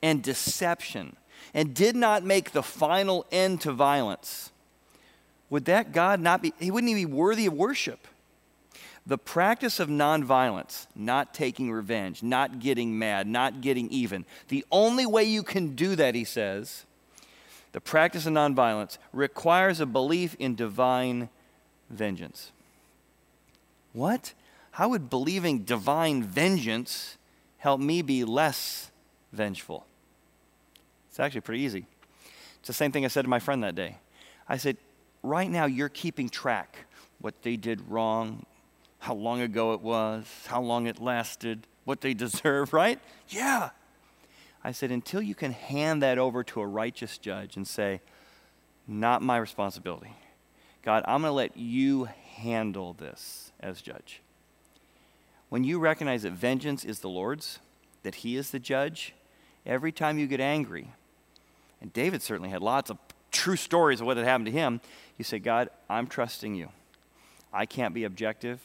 and 0.03 0.25
deception, 0.25 1.15
and 1.55 1.73
did 1.73 1.95
not 1.95 2.25
make 2.25 2.51
the 2.51 2.65
final 2.65 3.25
end 3.31 3.61
to 3.61 3.71
violence, 3.71 4.51
would 5.51 5.67
that 5.67 5.93
God 5.93 6.19
not 6.19 6.43
be, 6.43 6.53
he 6.59 6.73
wouldn't 6.73 6.91
even 6.91 7.09
be 7.09 7.15
worthy 7.15 7.47
of 7.47 7.53
worship? 7.53 8.09
The 9.05 9.19
practice 9.19 9.81
of 9.81 9.89
nonviolence, 9.89 10.87
not 10.95 11.35
taking 11.35 11.73
revenge, 11.73 12.23
not 12.23 12.61
getting 12.61 12.99
mad, 12.99 13.27
not 13.27 13.61
getting 13.61 13.91
even, 13.91 14.25
the 14.49 14.65
only 14.71 15.07
way 15.07 15.25
you 15.25 15.43
can 15.43 15.75
do 15.75 15.97
that, 15.97 16.15
he 16.15 16.25
says, 16.25 16.87
the 17.73 17.81
practice 17.81 18.27
of 18.27 18.33
nonviolence 18.33 18.99
requires 19.13 19.81
a 19.81 19.87
belief 19.87 20.37
in 20.39 20.55
divine 20.55 21.31
vengeance. 21.91 22.53
What? 23.93 24.35
How 24.73 24.91
would 24.91 25.11
believing 25.11 25.61
divine 25.61 26.23
vengeance 26.23 27.17
help 27.59 27.81
me 27.81 28.03
be 28.03 28.25
less 28.25 28.91
vengeful? 29.33 29.87
It's 31.09 31.19
actually 31.19 31.43
pretty 31.43 31.63
easy. 31.63 31.87
It's 32.61 32.69
the 32.69 32.73
same 32.73 32.93
thing 32.93 33.05
I 33.05 33.09
said 33.09 33.23
to 33.23 33.29
my 33.29 33.39
friend 33.39 33.63
that 33.65 33.75
day. 33.75 33.97
I 34.49 34.57
said, 34.57 34.77
Right 35.23 35.49
now, 35.49 35.67
you're 35.67 35.89
keeping 35.89 36.29
track 36.29 36.77
what 37.21 37.43
they 37.43 37.57
did 37.57 37.81
wrong, 37.89 38.45
how 39.03 39.15
long 39.15 39.41
ago 39.41 39.73
it 39.73 39.81
was, 39.81 40.25
how 40.47 40.63
long 40.63 40.87
it 40.87 41.03
lasted, 41.03 41.67
what 41.85 42.01
they 42.03 42.15
deserve, 42.27 42.73
right? 42.73 43.01
Yeah. 43.29 43.71
I 44.63 44.71
said, 44.71 44.93
until 44.93 45.21
you 45.21 45.35
can 45.35 45.51
hand 45.51 46.05
that 46.05 46.19
over 46.19 46.45
to 46.45 46.61
a 46.61 46.67
righteous 46.67 47.19
judge 47.19 47.57
and 47.57 47.67
say, 47.67 48.01
not 48.87 49.21
my 49.21 49.39
responsibility. 49.39 50.15
God, 50.85 51.03
I'm 51.09 51.23
going 51.23 51.31
to 51.31 51.35
let 51.35 51.57
you 51.57 52.09
handle 52.37 52.93
this 52.93 53.51
as 53.59 53.83
judge. 53.83 54.21
When 55.49 55.65
you 55.65 55.81
recognize 55.81 56.23
that 56.23 56.33
vengeance 56.33 56.85
is 56.85 57.01
the 57.01 57.09
Lord's, 57.09 57.59
that 58.05 58.17
He 58.17 58.37
is 58.37 58.53
the 58.53 58.61
judge, 58.61 59.15
every 59.67 59.91
time 59.91 60.17
you 60.17 60.29
get 60.29 60.41
angry, 60.41 60.93
and 61.81 61.93
David 61.93 62.23
certainly 62.23 62.51
had 62.51 62.63
lots 62.63 62.89
of 62.89 62.99
true 63.33 63.57
stories 63.57 64.01
of 64.01 64.07
what 64.07 64.17
had 64.17 64.27
happened 64.27 64.47
to 64.47 64.53
him, 64.53 64.81
you 65.19 65.25
say, 65.25 65.41
God, 65.41 65.71
I'm 65.91 66.07
trusting 66.07 66.55
you. 66.55 66.69
I 67.53 67.67
can't 67.67 67.95
be 67.95 68.05
objective 68.05 68.61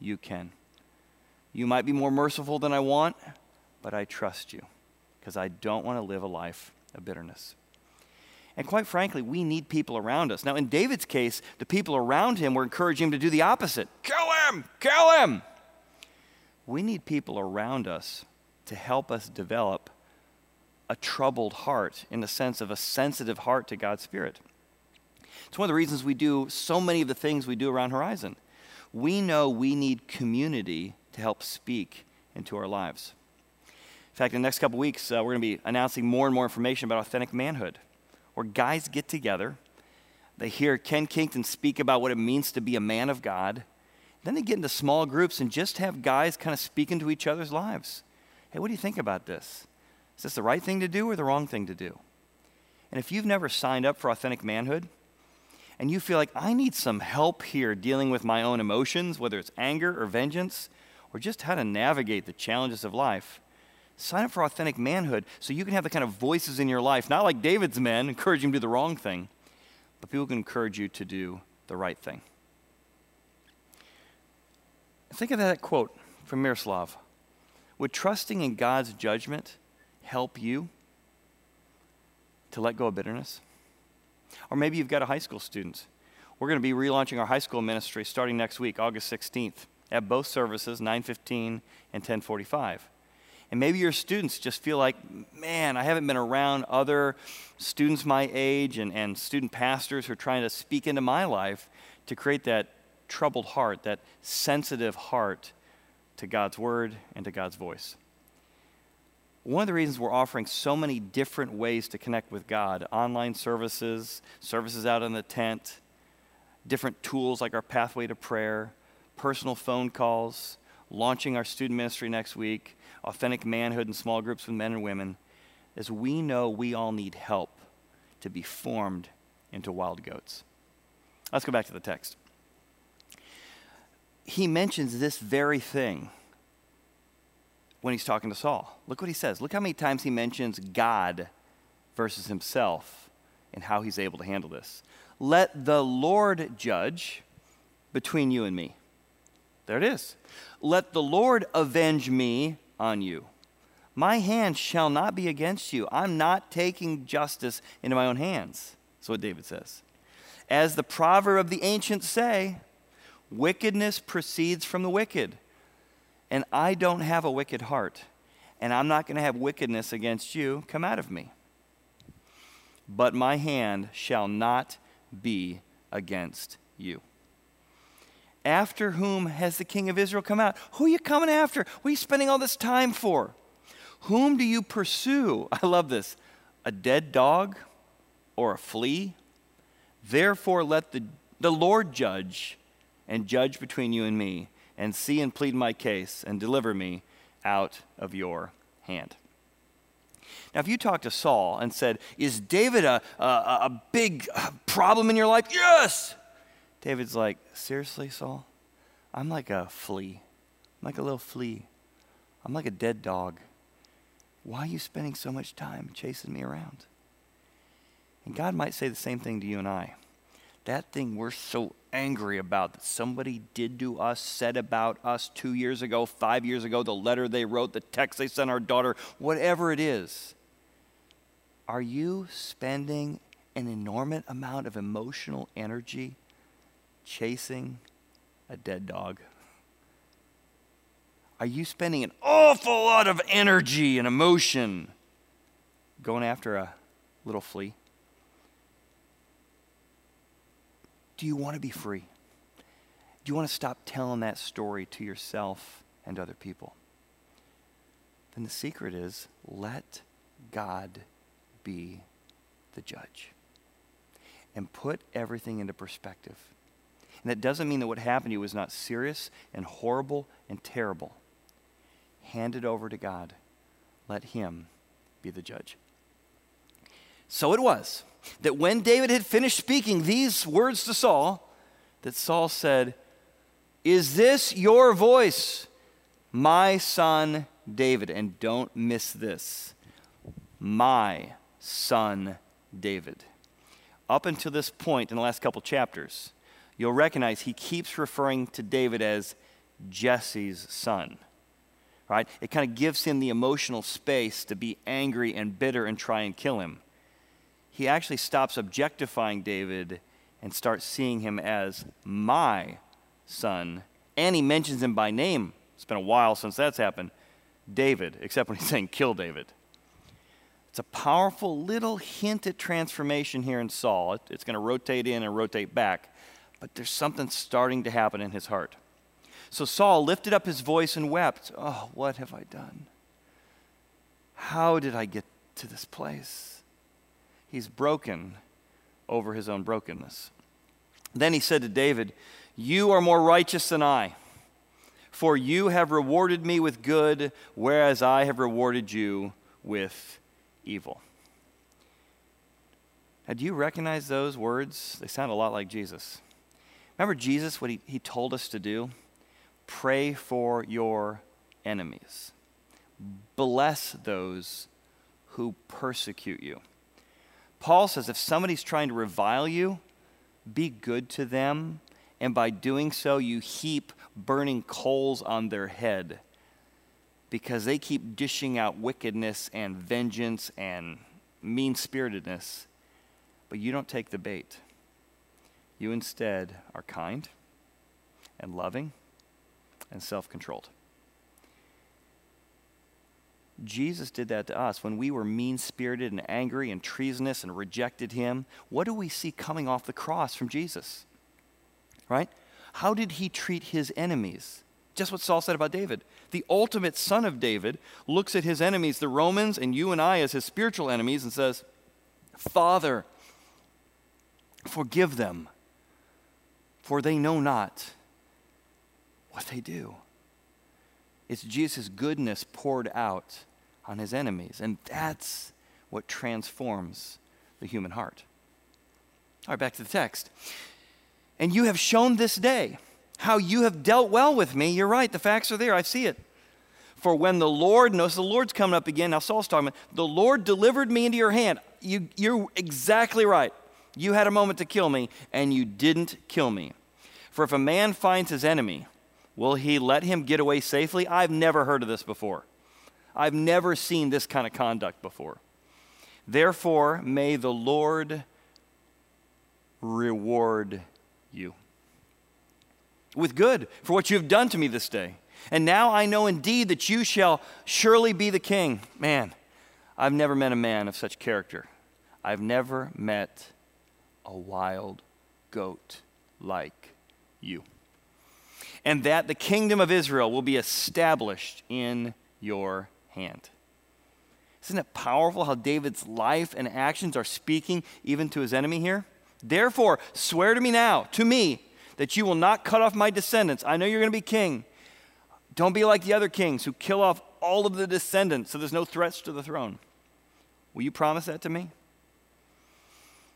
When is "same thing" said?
218.96-219.42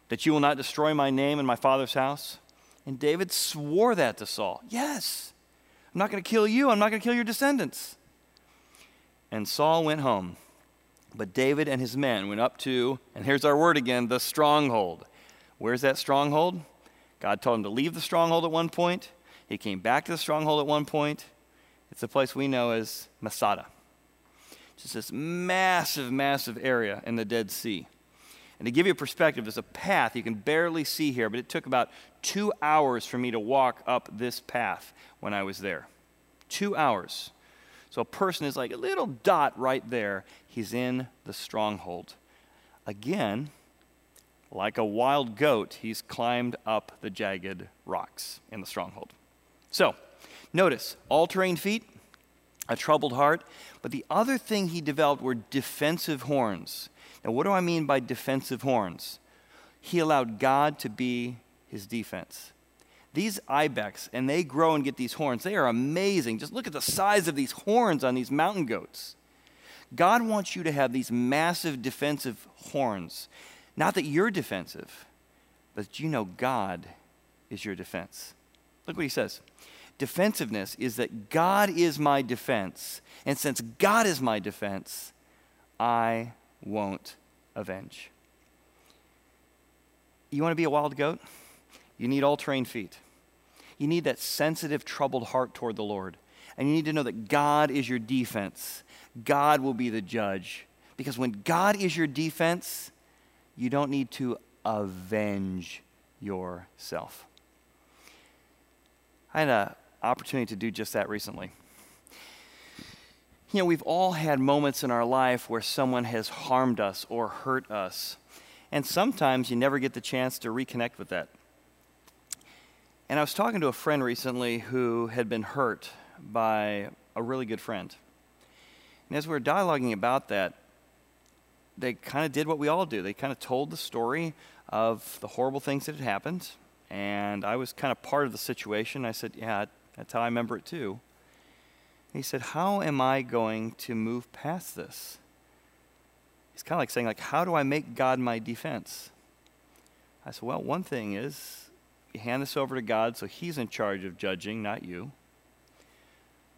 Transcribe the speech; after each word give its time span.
That 0.09 0.25
you 0.25 0.33
will 0.33 0.40
not 0.40 0.57
destroy 0.57 0.94
my 0.94 1.11
name 1.11 1.38
and 1.38 1.47
my 1.47 1.57
father's 1.57 1.94
house? 1.94 2.38
And 2.87 2.99
David 2.99 3.33
swore 3.33 3.94
that 3.94 4.18
to 4.18 4.27
Saul. 4.27 4.62
Yes. 4.68 5.33
I'm 5.94 5.99
not 5.99 6.11
going 6.11 6.23
to 6.23 6.29
kill 6.29 6.47
you. 6.47 6.70
I'm 6.70 6.79
not 6.79 6.90
going 6.90 7.01
to 7.01 7.05
kill 7.05 7.14
your 7.14 7.25
descendants. 7.25 7.97
And 9.35 9.49
Saul 9.49 9.83
went 9.83 10.01
home. 10.01 10.37
But 11.12 11.35
David 11.35 11.66
and 11.66 11.81
his 11.81 11.97
men 11.97 12.29
went 12.29 12.40
up 12.40 12.57
to, 12.59 13.01
and 13.16 13.25
here's 13.25 13.44
our 13.44 13.57
word 13.57 13.77
again, 13.77 14.07
the 14.07 14.20
stronghold. 14.20 15.07
Where's 15.59 15.81
that 15.81 15.99
stronghold? 15.99 16.61
God 17.18 17.42
told 17.42 17.59
him 17.59 17.62
to 17.64 17.68
leave 17.68 17.94
the 17.94 18.01
stronghold 18.01 18.44
at 18.44 18.53
one 18.53 18.68
point. 18.68 19.11
He 19.49 19.59
came 19.59 19.81
back 19.81 20.05
to 20.05 20.12
the 20.12 20.18
stronghold 20.18 20.61
at 20.61 20.68
one 20.68 20.85
point. 20.85 21.25
It's 21.90 22.05
a 22.05 22.07
place 22.07 22.37
we 22.37 22.47
know 22.47 22.70
as 22.70 23.09
Masada. 23.20 23.66
Just 24.77 24.94
this 24.94 25.11
massive, 25.11 26.12
massive 26.12 26.57
area 26.62 27.03
in 27.05 27.16
the 27.16 27.25
Dead 27.25 27.51
Sea. 27.51 27.88
And 28.61 28.66
to 28.66 28.70
give 28.70 28.87
you 28.87 28.92
a 28.92 28.94
perspective, 28.94 29.47
there's 29.47 29.59
a 29.59 29.64
path 29.64 30.14
you 30.14 30.23
can 30.23 30.35
barely 30.35 30.85
see 30.85 31.11
here, 31.11 31.29
but 31.29 31.40
it 31.40 31.49
took 31.49 31.66
about 31.66 31.90
two 32.23 32.53
hours 32.62 33.05
for 33.05 33.18
me 33.18 33.33
to 33.33 33.40
walk 33.40 33.83
up 33.85 34.09
this 34.16 34.38
path 34.38 34.92
when 35.18 35.35
I 35.35 35.42
was 35.42 35.59
there. 35.59 35.88
Two 36.49 36.77
hours. 36.77 37.33
So 37.94 38.02
a 38.02 38.04
person 38.04 38.44
is 38.44 38.57
like 38.57 38.72
a 38.72 38.76
little 38.76 39.07
dot 39.07 39.57
right 39.57 39.88
there. 39.88 40.24
He's 40.48 40.74
in 40.74 41.07
the 41.26 41.33
stronghold. 41.33 42.14
Again, 42.88 43.50
like 44.50 44.78
a 44.78 44.85
wild 44.85 45.37
goat, 45.37 45.78
he's 45.80 46.02
climbed 46.02 46.57
up 46.66 46.90
the 47.02 47.09
jagged 47.09 47.68
rocks 47.87 48.40
in 48.50 48.61
the 48.61 48.66
stronghold. 48.66 49.12
So, 49.70 49.94
notice 50.52 50.96
all 51.09 51.28
terrain 51.28 51.54
feet, 51.54 51.85
a 52.68 52.74
troubled 52.74 53.12
heart, 53.12 53.44
but 53.80 53.92
the 53.92 54.04
other 54.11 54.38
thing 54.38 54.70
he 54.70 54.80
developed 54.80 55.22
were 55.22 55.37
defensive 55.37 56.22
horns. 56.22 56.88
Now, 57.24 57.30
what 57.30 57.44
do 57.44 57.52
I 57.52 57.61
mean 57.61 57.87
by 57.87 58.00
defensive 58.00 58.62
horns? 58.62 59.20
He 59.80 60.00
allowed 60.00 60.40
God 60.40 60.80
to 60.80 60.88
be 60.88 61.37
his 61.68 61.87
defense. 61.87 62.53
These 63.14 63.38
ibex, 63.46 64.11
and 64.12 64.29
they 64.29 64.42
grow 64.42 64.74
and 64.74 64.85
get 64.85 64.96
these 64.96 65.14
horns, 65.14 65.44
they 65.44 65.55
are 65.55 65.68
amazing. 65.68 66.40
Just 66.40 66.53
look 66.53 66.66
at 66.66 66.72
the 66.72 66.83
size 66.83 67.29
of 67.29 67.37
these 67.37 67.53
horns 67.53 68.03
on 68.03 68.16
these 68.16 68.31
mountain 68.31 68.66
goats. 68.66 69.14
God 69.94 70.22
wants 70.22 70.57
you 70.57 70.64
to 70.64 70.72
have 70.72 70.92
these 70.92 71.12
massive 71.12 71.81
defensive 71.81 72.48
horns. 72.57 73.29
Not 73.77 73.94
that 73.94 74.05
you're 74.05 74.33
defensive, 74.33 75.07
but 75.77 76.00
you 76.00 76.09
know 76.09 76.24
God 76.24 76.87
is 77.50 77.64
your 77.64 77.77
defense. 77.77 78.35
Look 78.87 78.96
what 78.96 79.05
he 79.05 79.09
says. 79.09 79.40
Defensiveness 79.96 80.74
is 80.81 80.96
that 80.96 81.31
God 81.31 81.70
is 81.70 82.00
my 82.00 82.20
defense. 82.20 83.00
And 83.24 83.38
since 83.38 83.61
God 83.79 84.07
is 84.07 84.20
my 84.20 84.40
defense, 84.40 85.12
I 85.79 86.33
won't 86.64 87.14
avenge. 87.55 88.11
You 90.31 90.42
want 90.42 90.50
to 90.50 90.57
be 90.57 90.64
a 90.64 90.70
wild 90.70 90.96
goat? 90.96 91.20
You 91.96 92.09
need 92.09 92.24
all 92.24 92.37
terrain 92.37 92.64
feet. 92.64 92.98
You 93.78 93.87
need 93.87 94.04
that 94.04 94.18
sensitive, 94.18 94.84
troubled 94.84 95.28
heart 95.28 95.54
toward 95.54 95.76
the 95.76 95.84
Lord. 95.84 96.16
And 96.56 96.68
you 96.68 96.74
need 96.74 96.84
to 96.84 96.92
know 96.92 97.02
that 97.02 97.28
God 97.28 97.70
is 97.70 97.88
your 97.88 97.98
defense. 97.98 98.82
God 99.24 99.60
will 99.60 99.74
be 99.74 99.90
the 99.90 100.02
judge. 100.02 100.66
Because 100.96 101.18
when 101.18 101.42
God 101.44 101.76
is 101.80 101.96
your 101.96 102.06
defense, 102.06 102.92
you 103.56 103.70
don't 103.70 103.90
need 103.90 104.10
to 104.12 104.38
avenge 104.64 105.82
yourself. 106.20 107.26
I 109.32 109.40
had 109.40 109.48
an 109.48 109.74
opportunity 110.02 110.46
to 110.46 110.56
do 110.56 110.70
just 110.70 110.92
that 110.92 111.08
recently. 111.08 111.50
You 113.50 113.60
know, 113.60 113.64
we've 113.66 113.82
all 113.82 114.12
had 114.12 114.40
moments 114.40 114.82
in 114.82 114.90
our 114.90 115.04
life 115.04 115.50
where 115.50 115.60
someone 115.60 116.04
has 116.04 116.28
harmed 116.28 116.80
us 116.80 117.06
or 117.08 117.28
hurt 117.28 117.70
us. 117.70 118.16
And 118.72 118.84
sometimes 118.84 119.50
you 119.50 119.56
never 119.56 119.78
get 119.78 119.92
the 119.92 120.00
chance 120.00 120.38
to 120.40 120.48
reconnect 120.48 120.98
with 120.98 121.08
that. 121.08 121.28
And 123.14 123.20
I 123.20 123.22
was 123.22 123.33
talking 123.33 123.61
to 123.61 123.68
a 123.68 123.72
friend 123.72 124.03
recently 124.03 124.59
who 124.59 125.07
had 125.07 125.29
been 125.29 125.44
hurt 125.44 125.90
by 126.18 126.88
a 127.14 127.22
really 127.22 127.46
good 127.46 127.61
friend. 127.61 127.94
And 129.09 129.16
as 129.16 129.29
we 129.29 129.31
were 129.31 129.40
dialoguing 129.40 129.92
about 129.92 130.27
that, 130.31 130.55
they 131.79 131.92
kind 131.92 132.27
of 132.27 132.33
did 132.33 132.48
what 132.48 132.59
we 132.59 132.66
all 132.66 132.85
do. 132.87 133.03
They 133.03 133.12
kind 133.12 133.31
of 133.31 133.38
told 133.38 133.70
the 133.70 133.77
story 133.77 134.35
of 134.68 135.18
the 135.20 135.29
horrible 135.29 135.61
things 135.61 135.87
that 135.87 135.94
had 135.94 136.03
happened. 136.03 136.50
And 136.90 137.44
I 137.44 137.55
was 137.55 137.72
kind 137.72 137.92
of 137.92 138.03
part 138.03 138.27
of 138.27 138.33
the 138.33 138.38
situation. 138.38 139.05
I 139.05 139.12
said, 139.12 139.35
Yeah, 139.37 139.66
that's 139.96 140.12
how 140.12 140.22
I 140.22 140.24
remember 140.24 140.57
it 140.57 140.64
too. 140.64 140.98
And 142.12 142.18
he 142.18 142.22
said, 142.22 142.40
How 142.40 142.83
am 142.83 143.00
I 143.00 143.22
going 143.22 143.77
to 143.79 143.94
move 143.94 144.33
past 144.33 144.74
this? 144.74 145.18
He's 146.53 146.64
kind 146.64 146.79
of 146.79 146.81
like 146.81 146.90
saying, 146.90 147.07
like, 147.07 147.20
how 147.20 147.44
do 147.44 147.55
I 147.55 147.62
make 147.62 147.94
God 147.94 148.18
my 148.18 148.40
defense? 148.40 149.11
I 150.27 150.33
said, 150.33 150.42
Well, 150.42 150.61
one 150.61 150.83
thing 150.83 151.12
is 151.12 151.70
you 152.14 152.20
hand 152.20 152.42
this 152.42 152.57
over 152.57 152.77
to 152.77 152.83
God 152.83 153.16
so 153.16 153.27
he's 153.27 153.59
in 153.59 153.68
charge 153.68 154.05
of 154.05 154.16
judging, 154.16 154.62
not 154.62 154.85
you. 154.85 155.11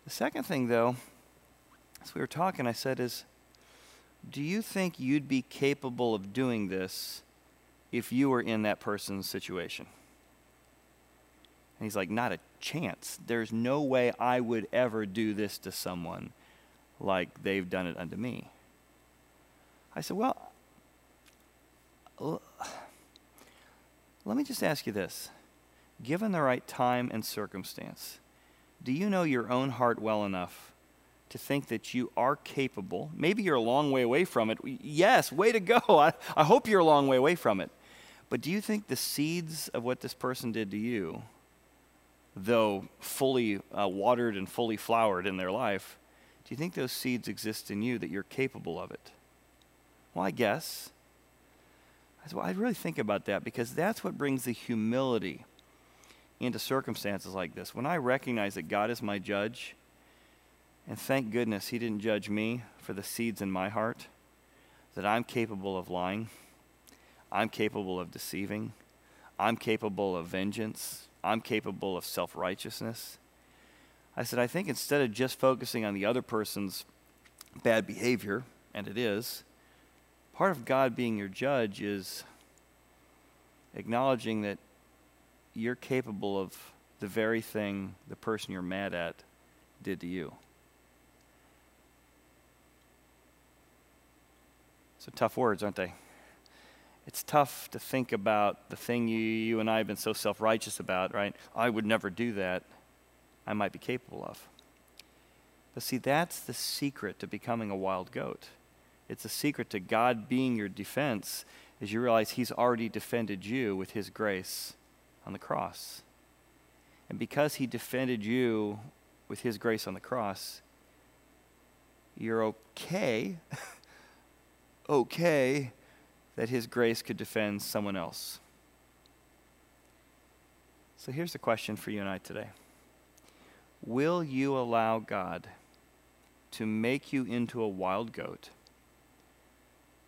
The 0.04 0.10
second 0.10 0.44
thing, 0.44 0.68
though, 0.68 0.96
as 2.02 2.14
we 2.14 2.20
were 2.20 2.26
talking, 2.26 2.66
I 2.66 2.72
said, 2.72 3.00
is 3.00 3.24
do 4.28 4.42
you 4.42 4.62
think 4.62 4.98
you'd 4.98 5.28
be 5.28 5.42
capable 5.42 6.14
of 6.14 6.32
doing 6.32 6.68
this 6.68 7.22
if 7.92 8.12
you 8.12 8.28
were 8.28 8.40
in 8.40 8.62
that 8.62 8.80
person's 8.80 9.28
situation? 9.28 9.86
And 11.78 11.86
he's 11.86 11.96
like, 11.96 12.10
Not 12.10 12.32
a 12.32 12.38
chance. 12.60 13.18
There's 13.26 13.52
no 13.52 13.82
way 13.82 14.12
I 14.18 14.40
would 14.40 14.66
ever 14.72 15.06
do 15.06 15.34
this 15.34 15.58
to 15.58 15.72
someone 15.72 16.32
like 16.98 17.42
they've 17.42 17.68
done 17.68 17.86
it 17.86 17.96
unto 17.98 18.16
me. 18.16 18.48
I 19.94 20.00
said, 20.00 20.16
Well, 20.16 20.50
let 24.24 24.36
me 24.36 24.42
just 24.42 24.62
ask 24.62 24.86
you 24.86 24.92
this. 24.92 25.30
Given 26.02 26.32
the 26.32 26.42
right 26.42 26.66
time 26.66 27.10
and 27.12 27.24
circumstance, 27.24 28.18
do 28.82 28.92
you 28.92 29.08
know 29.08 29.22
your 29.22 29.50
own 29.50 29.70
heart 29.70 30.00
well 30.00 30.24
enough 30.24 30.72
to 31.28 31.38
think 31.38 31.66
that 31.68 31.94
you 31.94 32.10
are 32.16 32.36
capable. 32.36 33.10
Maybe 33.14 33.42
you're 33.42 33.56
a 33.56 33.60
long 33.60 33.90
way 33.90 34.02
away 34.02 34.24
from 34.24 34.50
it. 34.50 34.58
Yes, 34.64 35.32
way 35.32 35.52
to 35.52 35.60
go. 35.60 35.80
I, 35.88 36.12
I 36.36 36.44
hope 36.44 36.68
you're 36.68 36.80
a 36.80 36.84
long 36.84 37.08
way 37.08 37.16
away 37.16 37.34
from 37.34 37.60
it. 37.60 37.70
But 38.28 38.40
do 38.40 38.50
you 38.50 38.60
think 38.60 38.86
the 38.86 38.96
seeds 38.96 39.68
of 39.68 39.84
what 39.84 40.00
this 40.00 40.14
person 40.14 40.52
did 40.52 40.70
to 40.72 40.76
you, 40.76 41.22
though 42.34 42.88
fully 42.98 43.60
uh, 43.76 43.88
watered 43.88 44.36
and 44.36 44.48
fully 44.48 44.76
flowered 44.76 45.26
in 45.26 45.36
their 45.36 45.52
life, 45.52 45.98
do 46.44 46.54
you 46.54 46.56
think 46.56 46.74
those 46.74 46.92
seeds 46.92 47.28
exist 47.28 47.70
in 47.70 47.82
you 47.82 47.98
that 47.98 48.10
you're 48.10 48.24
capable 48.24 48.80
of 48.80 48.90
it? 48.90 49.10
Well, 50.14 50.24
I 50.24 50.30
guess. 50.30 50.90
I 52.24 52.28
said, 52.28 52.36
well, 52.36 52.46
I 52.46 52.52
really 52.52 52.74
think 52.74 52.98
about 52.98 53.26
that 53.26 53.44
because 53.44 53.74
that's 53.74 54.02
what 54.02 54.16
brings 54.16 54.44
the 54.44 54.52
humility 54.52 55.44
into 56.40 56.58
circumstances 56.58 57.34
like 57.34 57.54
this. 57.54 57.74
When 57.74 57.86
I 57.86 57.96
recognize 57.96 58.54
that 58.54 58.68
God 58.68 58.90
is 58.90 59.02
my 59.02 59.18
judge, 59.18 59.74
and 60.88 60.98
thank 60.98 61.30
goodness 61.30 61.68
he 61.68 61.78
didn't 61.78 62.00
judge 62.00 62.28
me 62.28 62.62
for 62.78 62.92
the 62.92 63.02
seeds 63.02 63.40
in 63.40 63.50
my 63.50 63.68
heart, 63.68 64.08
that 64.94 65.06
I'm 65.06 65.24
capable 65.24 65.76
of 65.76 65.90
lying, 65.90 66.28
I'm 67.32 67.48
capable 67.48 67.98
of 67.98 68.10
deceiving, 68.10 68.72
I'm 69.38 69.56
capable 69.56 70.16
of 70.16 70.26
vengeance, 70.26 71.08
I'm 71.24 71.40
capable 71.40 71.96
of 71.96 72.04
self 72.04 72.36
righteousness. 72.36 73.18
I 74.16 74.22
said, 74.22 74.38
I 74.38 74.46
think 74.46 74.68
instead 74.68 75.02
of 75.02 75.12
just 75.12 75.38
focusing 75.38 75.84
on 75.84 75.92
the 75.92 76.06
other 76.06 76.22
person's 76.22 76.84
bad 77.62 77.86
behavior, 77.86 78.44
and 78.72 78.88
it 78.88 78.96
is, 78.96 79.44
part 80.32 80.52
of 80.52 80.64
God 80.64 80.96
being 80.96 81.18
your 81.18 81.28
judge 81.28 81.82
is 81.82 82.24
acknowledging 83.74 84.42
that 84.42 84.58
you're 85.56 85.74
capable 85.74 86.38
of 86.38 86.54
the 87.00 87.06
very 87.06 87.40
thing 87.40 87.94
the 88.08 88.16
person 88.16 88.52
you're 88.52 88.62
mad 88.62 88.94
at 88.94 89.22
did 89.82 90.00
to 90.00 90.06
you. 90.06 90.34
So 94.98 95.10
tough 95.14 95.36
words, 95.36 95.62
aren't 95.62 95.76
they? 95.76 95.94
It's 97.06 97.22
tough 97.22 97.70
to 97.70 97.78
think 97.78 98.12
about 98.12 98.68
the 98.68 98.76
thing 98.76 99.08
you, 99.08 99.18
you 99.18 99.60
and 99.60 99.70
I 99.70 99.78
have 99.78 99.86
been 99.86 99.96
so 99.96 100.12
self 100.12 100.40
righteous 100.40 100.80
about, 100.80 101.14
right? 101.14 101.34
I 101.54 101.70
would 101.70 101.86
never 101.86 102.10
do 102.10 102.32
that. 102.34 102.64
I 103.46 103.54
might 103.54 103.72
be 103.72 103.78
capable 103.78 104.24
of. 104.24 104.48
But 105.72 105.84
see, 105.84 105.98
that's 105.98 106.40
the 106.40 106.54
secret 106.54 107.18
to 107.20 107.26
becoming 107.26 107.70
a 107.70 107.76
wild 107.76 108.10
goat. 108.10 108.48
It's 109.08 109.24
a 109.24 109.28
secret 109.28 109.70
to 109.70 109.80
God 109.80 110.28
being 110.28 110.56
your 110.56 110.68
defense, 110.68 111.44
is 111.80 111.92
you 111.92 112.00
realize 112.00 112.30
He's 112.30 112.50
already 112.50 112.88
defended 112.88 113.46
you 113.46 113.76
with 113.76 113.92
His 113.92 114.10
grace 114.10 114.74
on 115.26 115.32
the 115.32 115.38
cross. 115.38 116.02
And 117.08 117.18
because 117.18 117.56
He 117.56 117.66
defended 117.66 118.24
you 118.24 118.78
with 119.28 119.40
His 119.40 119.58
grace 119.58 119.86
on 119.86 119.94
the 119.94 120.00
cross, 120.00 120.62
you're 122.16 122.44
okay 122.44 123.36
okay 124.88 125.72
that 126.36 126.48
His 126.48 126.66
grace 126.66 127.02
could 127.02 127.16
defend 127.16 127.62
someone 127.62 127.96
else. 127.96 128.40
So 130.96 131.12
here's 131.12 131.32
the 131.32 131.38
question 131.38 131.76
for 131.76 131.90
you 131.90 132.00
and 132.00 132.08
I 132.08 132.18
today 132.18 132.48
Will 133.84 134.24
you 134.24 134.56
allow 134.56 134.98
God 134.98 135.46
to 136.52 136.66
make 136.66 137.12
you 137.12 137.24
into 137.24 137.62
a 137.62 137.68
wild 137.68 138.12
goat 138.12 138.50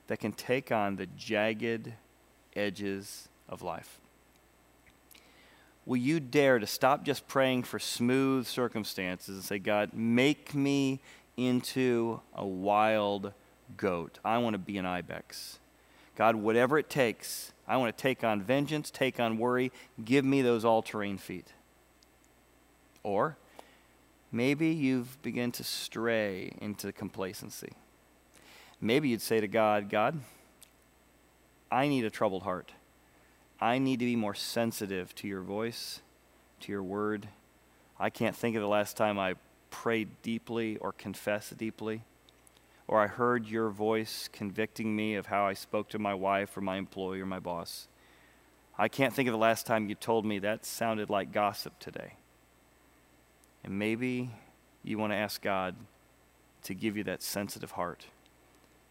that 0.06 0.18
can 0.18 0.32
take 0.32 0.72
on 0.72 0.96
the 0.96 1.06
jagged 1.06 1.92
edges 2.56 3.28
of 3.48 3.62
life? 3.62 4.00
Will 5.88 5.96
you 5.96 6.20
dare 6.20 6.58
to 6.58 6.66
stop 6.66 7.02
just 7.02 7.26
praying 7.26 7.62
for 7.62 7.78
smooth 7.78 8.46
circumstances 8.46 9.36
and 9.36 9.42
say, 9.42 9.58
God, 9.58 9.94
make 9.94 10.54
me 10.54 11.00
into 11.38 12.20
a 12.34 12.46
wild 12.46 13.32
goat. 13.78 14.18
I 14.22 14.36
want 14.36 14.52
to 14.52 14.58
be 14.58 14.76
an 14.76 14.84
ibex. 14.84 15.58
God, 16.14 16.36
whatever 16.36 16.78
it 16.78 16.90
takes, 16.90 17.52
I 17.66 17.78
want 17.78 17.96
to 17.96 18.02
take 18.02 18.22
on 18.22 18.42
vengeance, 18.42 18.90
take 18.90 19.18
on 19.18 19.38
worry. 19.38 19.72
Give 20.04 20.26
me 20.26 20.42
those 20.42 20.62
all 20.62 20.82
terrain 20.82 21.16
feet. 21.16 21.54
Or 23.02 23.38
maybe 24.30 24.68
you've 24.68 25.22
begun 25.22 25.52
to 25.52 25.64
stray 25.64 26.52
into 26.60 26.92
complacency. 26.92 27.72
Maybe 28.78 29.08
you'd 29.08 29.22
say 29.22 29.40
to 29.40 29.48
God, 29.48 29.88
God, 29.88 30.20
I 31.70 31.88
need 31.88 32.04
a 32.04 32.10
troubled 32.10 32.42
heart. 32.42 32.72
I 33.60 33.78
need 33.78 33.98
to 33.98 34.04
be 34.04 34.16
more 34.16 34.34
sensitive 34.34 35.14
to 35.16 35.26
your 35.26 35.40
voice, 35.40 36.00
to 36.60 36.70
your 36.70 36.82
word. 36.82 37.28
I 37.98 38.08
can't 38.08 38.36
think 38.36 38.54
of 38.54 38.62
the 38.62 38.68
last 38.68 38.96
time 38.96 39.18
I 39.18 39.34
prayed 39.70 40.08
deeply 40.22 40.76
or 40.76 40.92
confessed 40.92 41.56
deeply, 41.58 42.02
or 42.86 43.00
I 43.00 43.08
heard 43.08 43.46
your 43.46 43.70
voice 43.70 44.28
convicting 44.32 44.94
me 44.94 45.16
of 45.16 45.26
how 45.26 45.44
I 45.44 45.54
spoke 45.54 45.88
to 45.90 45.98
my 45.98 46.14
wife 46.14 46.56
or 46.56 46.60
my 46.60 46.76
employee 46.76 47.20
or 47.20 47.26
my 47.26 47.40
boss. 47.40 47.88
I 48.78 48.86
can't 48.86 49.12
think 49.12 49.28
of 49.28 49.32
the 49.32 49.38
last 49.38 49.66
time 49.66 49.88
you 49.88 49.96
told 49.96 50.24
me 50.24 50.38
that 50.38 50.64
sounded 50.64 51.10
like 51.10 51.32
gossip 51.32 51.78
today. 51.80 52.14
And 53.64 53.76
maybe 53.76 54.30
you 54.84 54.98
want 54.98 55.12
to 55.12 55.16
ask 55.16 55.42
God 55.42 55.74
to 56.62 56.74
give 56.74 56.96
you 56.96 57.02
that 57.04 57.24
sensitive 57.24 57.72
heart 57.72 58.06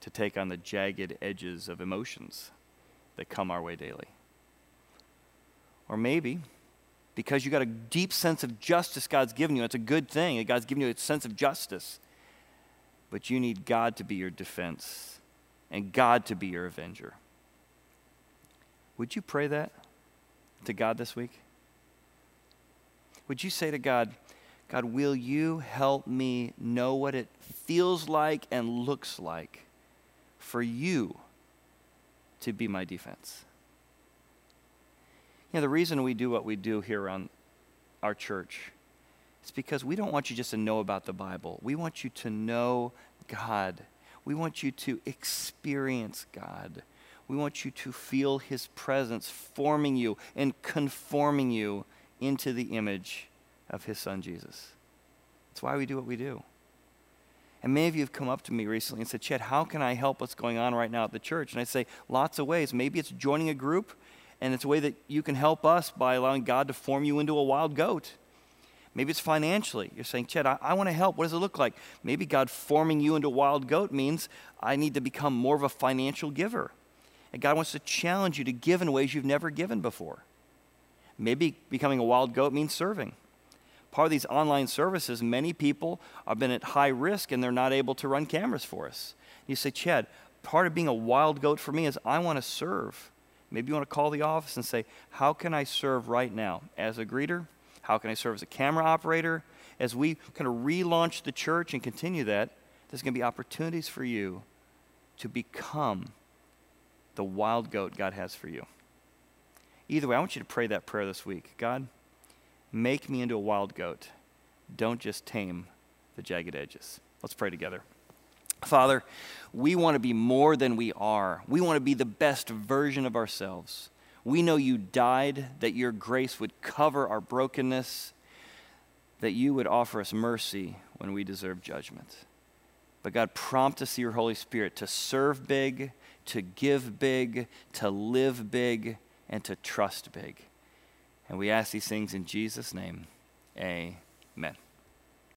to 0.02 0.10
take 0.10 0.38
on 0.38 0.50
the 0.50 0.58
jagged 0.58 1.18
edges 1.22 1.70
of 1.70 1.80
emotions 1.80 2.52
that 3.16 3.30
come 3.30 3.50
our 3.50 3.62
way 3.62 3.78
daily. 3.78 4.10
Or 5.90 5.98
maybe 5.98 6.40
because 7.16 7.44
you 7.44 7.52
got 7.52 7.62
a 7.62 7.66
deep 7.66 8.14
sense 8.14 8.44
of 8.44 8.60
justice 8.60 9.08
God's 9.08 9.34
given 9.34 9.56
you, 9.56 9.64
it's 9.64 9.76
a 9.76 9.80
good 9.80 10.08
thing, 10.10 10.44
God's 10.46 10.66
given 10.66 10.82
you 10.82 10.90
a 10.90 10.98
sense 10.98 11.26
of 11.26 11.36
justice. 11.36 12.00
But 13.10 13.30
you 13.30 13.40
need 13.40 13.66
God 13.66 13.96
to 13.98 14.04
be 14.04 14.16
your 14.16 14.30
defense 14.30 15.20
and 15.72 15.92
God 15.92 16.26
to 16.28 16.36
be 16.36 16.48
your 16.48 16.66
avenger. 16.66 17.14
Would 18.98 19.16
you 19.16 19.22
pray 19.22 19.48
that 19.48 19.72
to 20.66 20.74
God 20.74 20.98
this 20.98 21.16
week? 21.16 21.40
Would 23.28 23.44
you 23.44 23.50
say 23.50 23.72
to 23.72 23.80
God, 23.80 24.14
God, 24.70 24.86
will 24.86 25.16
you 25.16 25.60
help 25.60 26.08
me 26.08 26.54
know 26.58 26.96
what 26.96 27.16
it 27.16 27.28
feels 27.66 28.10
like 28.10 28.46
and 28.52 28.68
looks 28.70 29.20
like 29.20 29.66
for 30.40 30.62
you 30.62 31.18
to 32.42 32.54
be 32.54 32.68
my 32.68 32.84
defense? 32.84 33.46
Know, 35.58 35.62
the 35.62 35.70
reason 35.70 36.04
we 36.04 36.14
do 36.14 36.30
what 36.30 36.46
we 36.46 36.56
do 36.56 36.82
here 36.82 37.10
on 37.10 37.30
our 38.04 38.14
church 38.14 38.72
is 39.44 39.50
because 39.50 39.84
we 39.84 39.96
don't 39.96 40.12
want 40.12 40.30
you 40.30 40.36
just 40.36 40.52
to 40.52 40.58
know 40.58 40.80
about 40.80 41.06
the 41.06 41.14
Bible. 41.14 41.60
We 41.64 41.74
want 41.74 42.04
you 42.04 42.12
to 42.12 42.30
know 42.30 42.92
God. 43.28 43.82
We 44.24 44.36
want 44.36 44.62
you 44.62 44.70
to 44.72 45.00
experience 45.08 46.28
God. 46.32 46.84
We 47.28 47.36
want 47.36 47.66
you 47.66 47.72
to 47.72 47.92
feel 47.92 48.38
His 48.38 48.68
presence 48.76 49.30
forming 49.30 49.96
you 49.96 50.16
and 50.36 50.54
conforming 50.62 51.50
you 51.50 51.86
into 52.22 52.54
the 52.54 52.76
image 52.76 53.28
of 53.68 53.86
his 53.86 53.98
son 53.98 54.22
Jesus. 54.22 54.74
That's 55.50 55.64
why 55.64 55.76
we 55.76 55.88
do 55.88 55.96
what 55.96 56.06
we 56.06 56.18
do. 56.18 56.44
And 57.64 57.74
many 57.74 57.88
of 57.88 57.96
you 57.96 58.02
have 58.02 58.14
come 58.14 58.30
up 58.30 58.44
to 58.44 58.54
me 58.54 58.68
recently 58.68 59.02
and 59.02 59.10
said, 59.10 59.22
Chet, 59.22 59.42
how 59.42 59.64
can 59.64 59.82
I 59.82 59.96
help 59.96 60.22
what's 60.22 60.36
going 60.36 60.58
on 60.58 60.76
right 60.76 60.92
now 60.92 61.06
at 61.06 61.12
the 61.12 61.20
church? 61.20 61.54
And 61.54 61.60
I 61.60 61.64
say, 61.64 61.88
lots 62.08 62.38
of 62.38 62.46
ways. 62.46 62.74
Maybe 62.74 63.00
it's 63.00 63.10
joining 63.10 63.50
a 63.50 63.56
group, 63.56 63.94
and 64.42 64.54
it's 64.54 64.64
a 64.64 64.68
way 64.68 64.80
that 64.80 64.96
you 65.08 65.22
can 65.22 65.36
help 65.36 65.66
us 65.66 65.92
by 65.92 66.16
allowing 66.16 66.44
God 66.44 66.68
to 66.68 66.74
form 66.74 67.04
you 67.04 67.20
into 67.20 67.38
a 67.38 67.44
wild 67.44 67.76
goat. 67.76 68.14
Maybe 68.94 69.12
it's 69.12 69.20
financially. 69.20 69.92
You're 69.96 70.04
saying, 70.04 70.26
Chad, 70.26 70.46
I, 70.46 70.58
I 70.62 70.74
want 70.74 70.90
to 70.90 70.94
help. 70.94 71.18
What 71.18 71.26
does 71.26 71.34
it 71.34 71.38
look 71.38 71.60
like? 71.60 71.76
Maybe 72.04 72.26
God 72.26 72.50
forming 72.50 73.00
you 73.00 73.16
into 73.16 73.28
a 73.28 73.32
wild 73.32 73.68
goat 73.68 73.92
means 73.92 74.28
I 74.62 74.76
need 74.76 74.96
to 74.96 75.02
become 75.02 75.34
more 75.34 75.56
of 75.56 75.64
a 75.64 75.70
financial 75.70 76.32
giver. 76.32 76.72
And 77.32 77.42
God 77.42 77.56
wants 77.56 77.74
to 77.74 77.80
challenge 77.80 78.40
you 78.40 78.46
to 78.46 78.54
give 78.54 78.82
in 78.82 78.92
ways 78.92 79.14
you've 79.14 79.26
never 79.26 79.50
given 79.50 79.82
before. 79.82 80.24
Maybe 81.18 81.58
becoming 81.70 82.00
a 82.00 82.04
wild 82.04 82.34
goat 82.34 82.54
means 82.54 82.74
serving 82.74 83.14
part 83.98 84.06
of 84.06 84.12
these 84.12 84.28
online 84.28 84.68
services, 84.68 85.24
many 85.24 85.54
people 85.54 86.00
have 86.28 86.38
been 86.38 86.52
at 86.52 86.64
high 86.64 86.88
risk 86.88 87.32
and 87.32 87.44
they're 87.44 87.52
not 87.52 87.74
able 87.74 87.96
to 87.96 88.08
run 88.08 88.28
cameras 88.28 88.64
for 88.64 88.88
us. 88.88 89.16
You 89.48 89.56
say, 89.56 89.72
Chad, 89.72 90.06
part 90.44 90.68
of 90.68 90.76
being 90.76 90.88
a 90.88 90.94
wild 90.94 91.42
goat 91.42 91.60
for 91.60 91.72
me 91.72 91.88
is 91.88 91.98
I 92.06 92.20
want 92.20 92.38
to 92.38 92.44
serve. 92.44 93.10
Maybe 93.50 93.70
you 93.70 93.74
want 93.74 93.90
to 93.90 93.94
call 93.94 94.10
the 94.10 94.22
office 94.22 94.56
and 94.58 94.66
say, 94.66 94.86
How 95.12 95.34
can 95.34 95.54
I 95.54 95.64
serve 95.64 96.10
right 96.10 96.34
now? 96.34 96.62
As 96.78 96.98
a 96.98 97.06
greeter? 97.06 97.48
How 97.82 97.98
can 97.98 98.10
I 98.10 98.14
serve 98.14 98.36
as 98.36 98.42
a 98.42 98.48
camera 98.48 98.84
operator? 98.84 99.44
As 99.80 99.96
we 99.96 100.16
kind 100.34 100.48
of 100.48 100.66
relaunch 100.66 101.24
the 101.24 101.32
church 101.32 101.74
and 101.74 101.82
continue 101.82 102.24
that, 102.26 102.50
there's 102.90 103.02
going 103.02 103.14
to 103.14 103.18
be 103.18 103.24
opportunities 103.24 103.88
for 103.88 104.04
you 104.04 104.42
to 105.20 105.30
become 105.30 106.08
the 107.16 107.24
wild 107.24 107.72
goat 107.72 107.96
God 107.96 108.14
has 108.14 108.36
for 108.36 108.50
you. 108.50 108.66
Either 109.88 110.08
way, 110.08 110.16
I 110.16 110.20
want 110.20 110.36
you 110.36 110.42
to 110.42 110.48
pray 110.48 110.68
that 110.68 110.86
prayer 110.86 111.06
this 111.06 111.26
week. 111.26 111.54
God, 111.58 111.88
Make 112.72 113.10
me 113.10 113.22
into 113.22 113.36
a 113.36 113.40
wild 113.40 113.76
goat. 113.76 114.10
Don't 114.76 115.00
just 115.00 115.26
tame 115.26 115.68
the 116.16 116.22
jagged 116.22 116.56
edges. 116.56 117.00
Let's 117.24 117.34
pray 117.34 117.50
together. 117.50 117.82
Father, 118.64 119.04
we 119.54 119.76
want 119.76 119.96
to 119.96 120.00
be 120.00 120.14
more 120.14 120.56
than 120.56 120.76
we 120.76 120.94
are. 120.94 121.44
We 121.48 121.62
want 121.62 121.78
to 121.78 121.82
be 121.82 121.94
the 121.94 122.06
best 122.06 122.50
version 122.50 123.06
of 123.06 123.16
ourselves. 123.16 123.90
We 124.24 124.42
know 124.42 124.58
you 124.58 124.78
died, 124.78 125.48
that 125.62 125.74
your 125.74 125.92
grace 125.92 126.40
would 126.40 126.60
cover 126.62 127.08
our 127.08 127.22
brokenness, 127.22 128.14
that 129.22 129.32
you 129.32 129.54
would 129.54 129.68
offer 129.68 130.02
us 130.02 130.12
mercy 130.12 130.78
when 130.98 131.14
we 131.14 131.24
deserve 131.24 131.62
judgment. 131.62 132.26
But 133.04 133.14
God, 133.14 133.34
prompt 133.34 133.82
us, 133.82 133.96
through 133.96 134.02
your 134.02 134.12
Holy 134.12 134.36
Spirit, 134.36 134.76
to 134.78 134.88
serve 134.88 135.48
big, 135.48 135.94
to 136.26 136.42
give 136.42 137.00
big, 137.00 137.48
to 137.74 137.90
live 137.90 138.52
big, 138.52 138.98
and 139.30 139.44
to 139.46 139.56
trust 139.56 140.12
big. 140.12 140.42
And 141.30 141.38
we 141.38 141.50
ask 141.50 141.72
these 141.72 141.88
things 141.88 142.14
in 142.14 142.26
Jesus' 142.26 142.74
name. 142.74 143.08
Amen. 143.58 144.58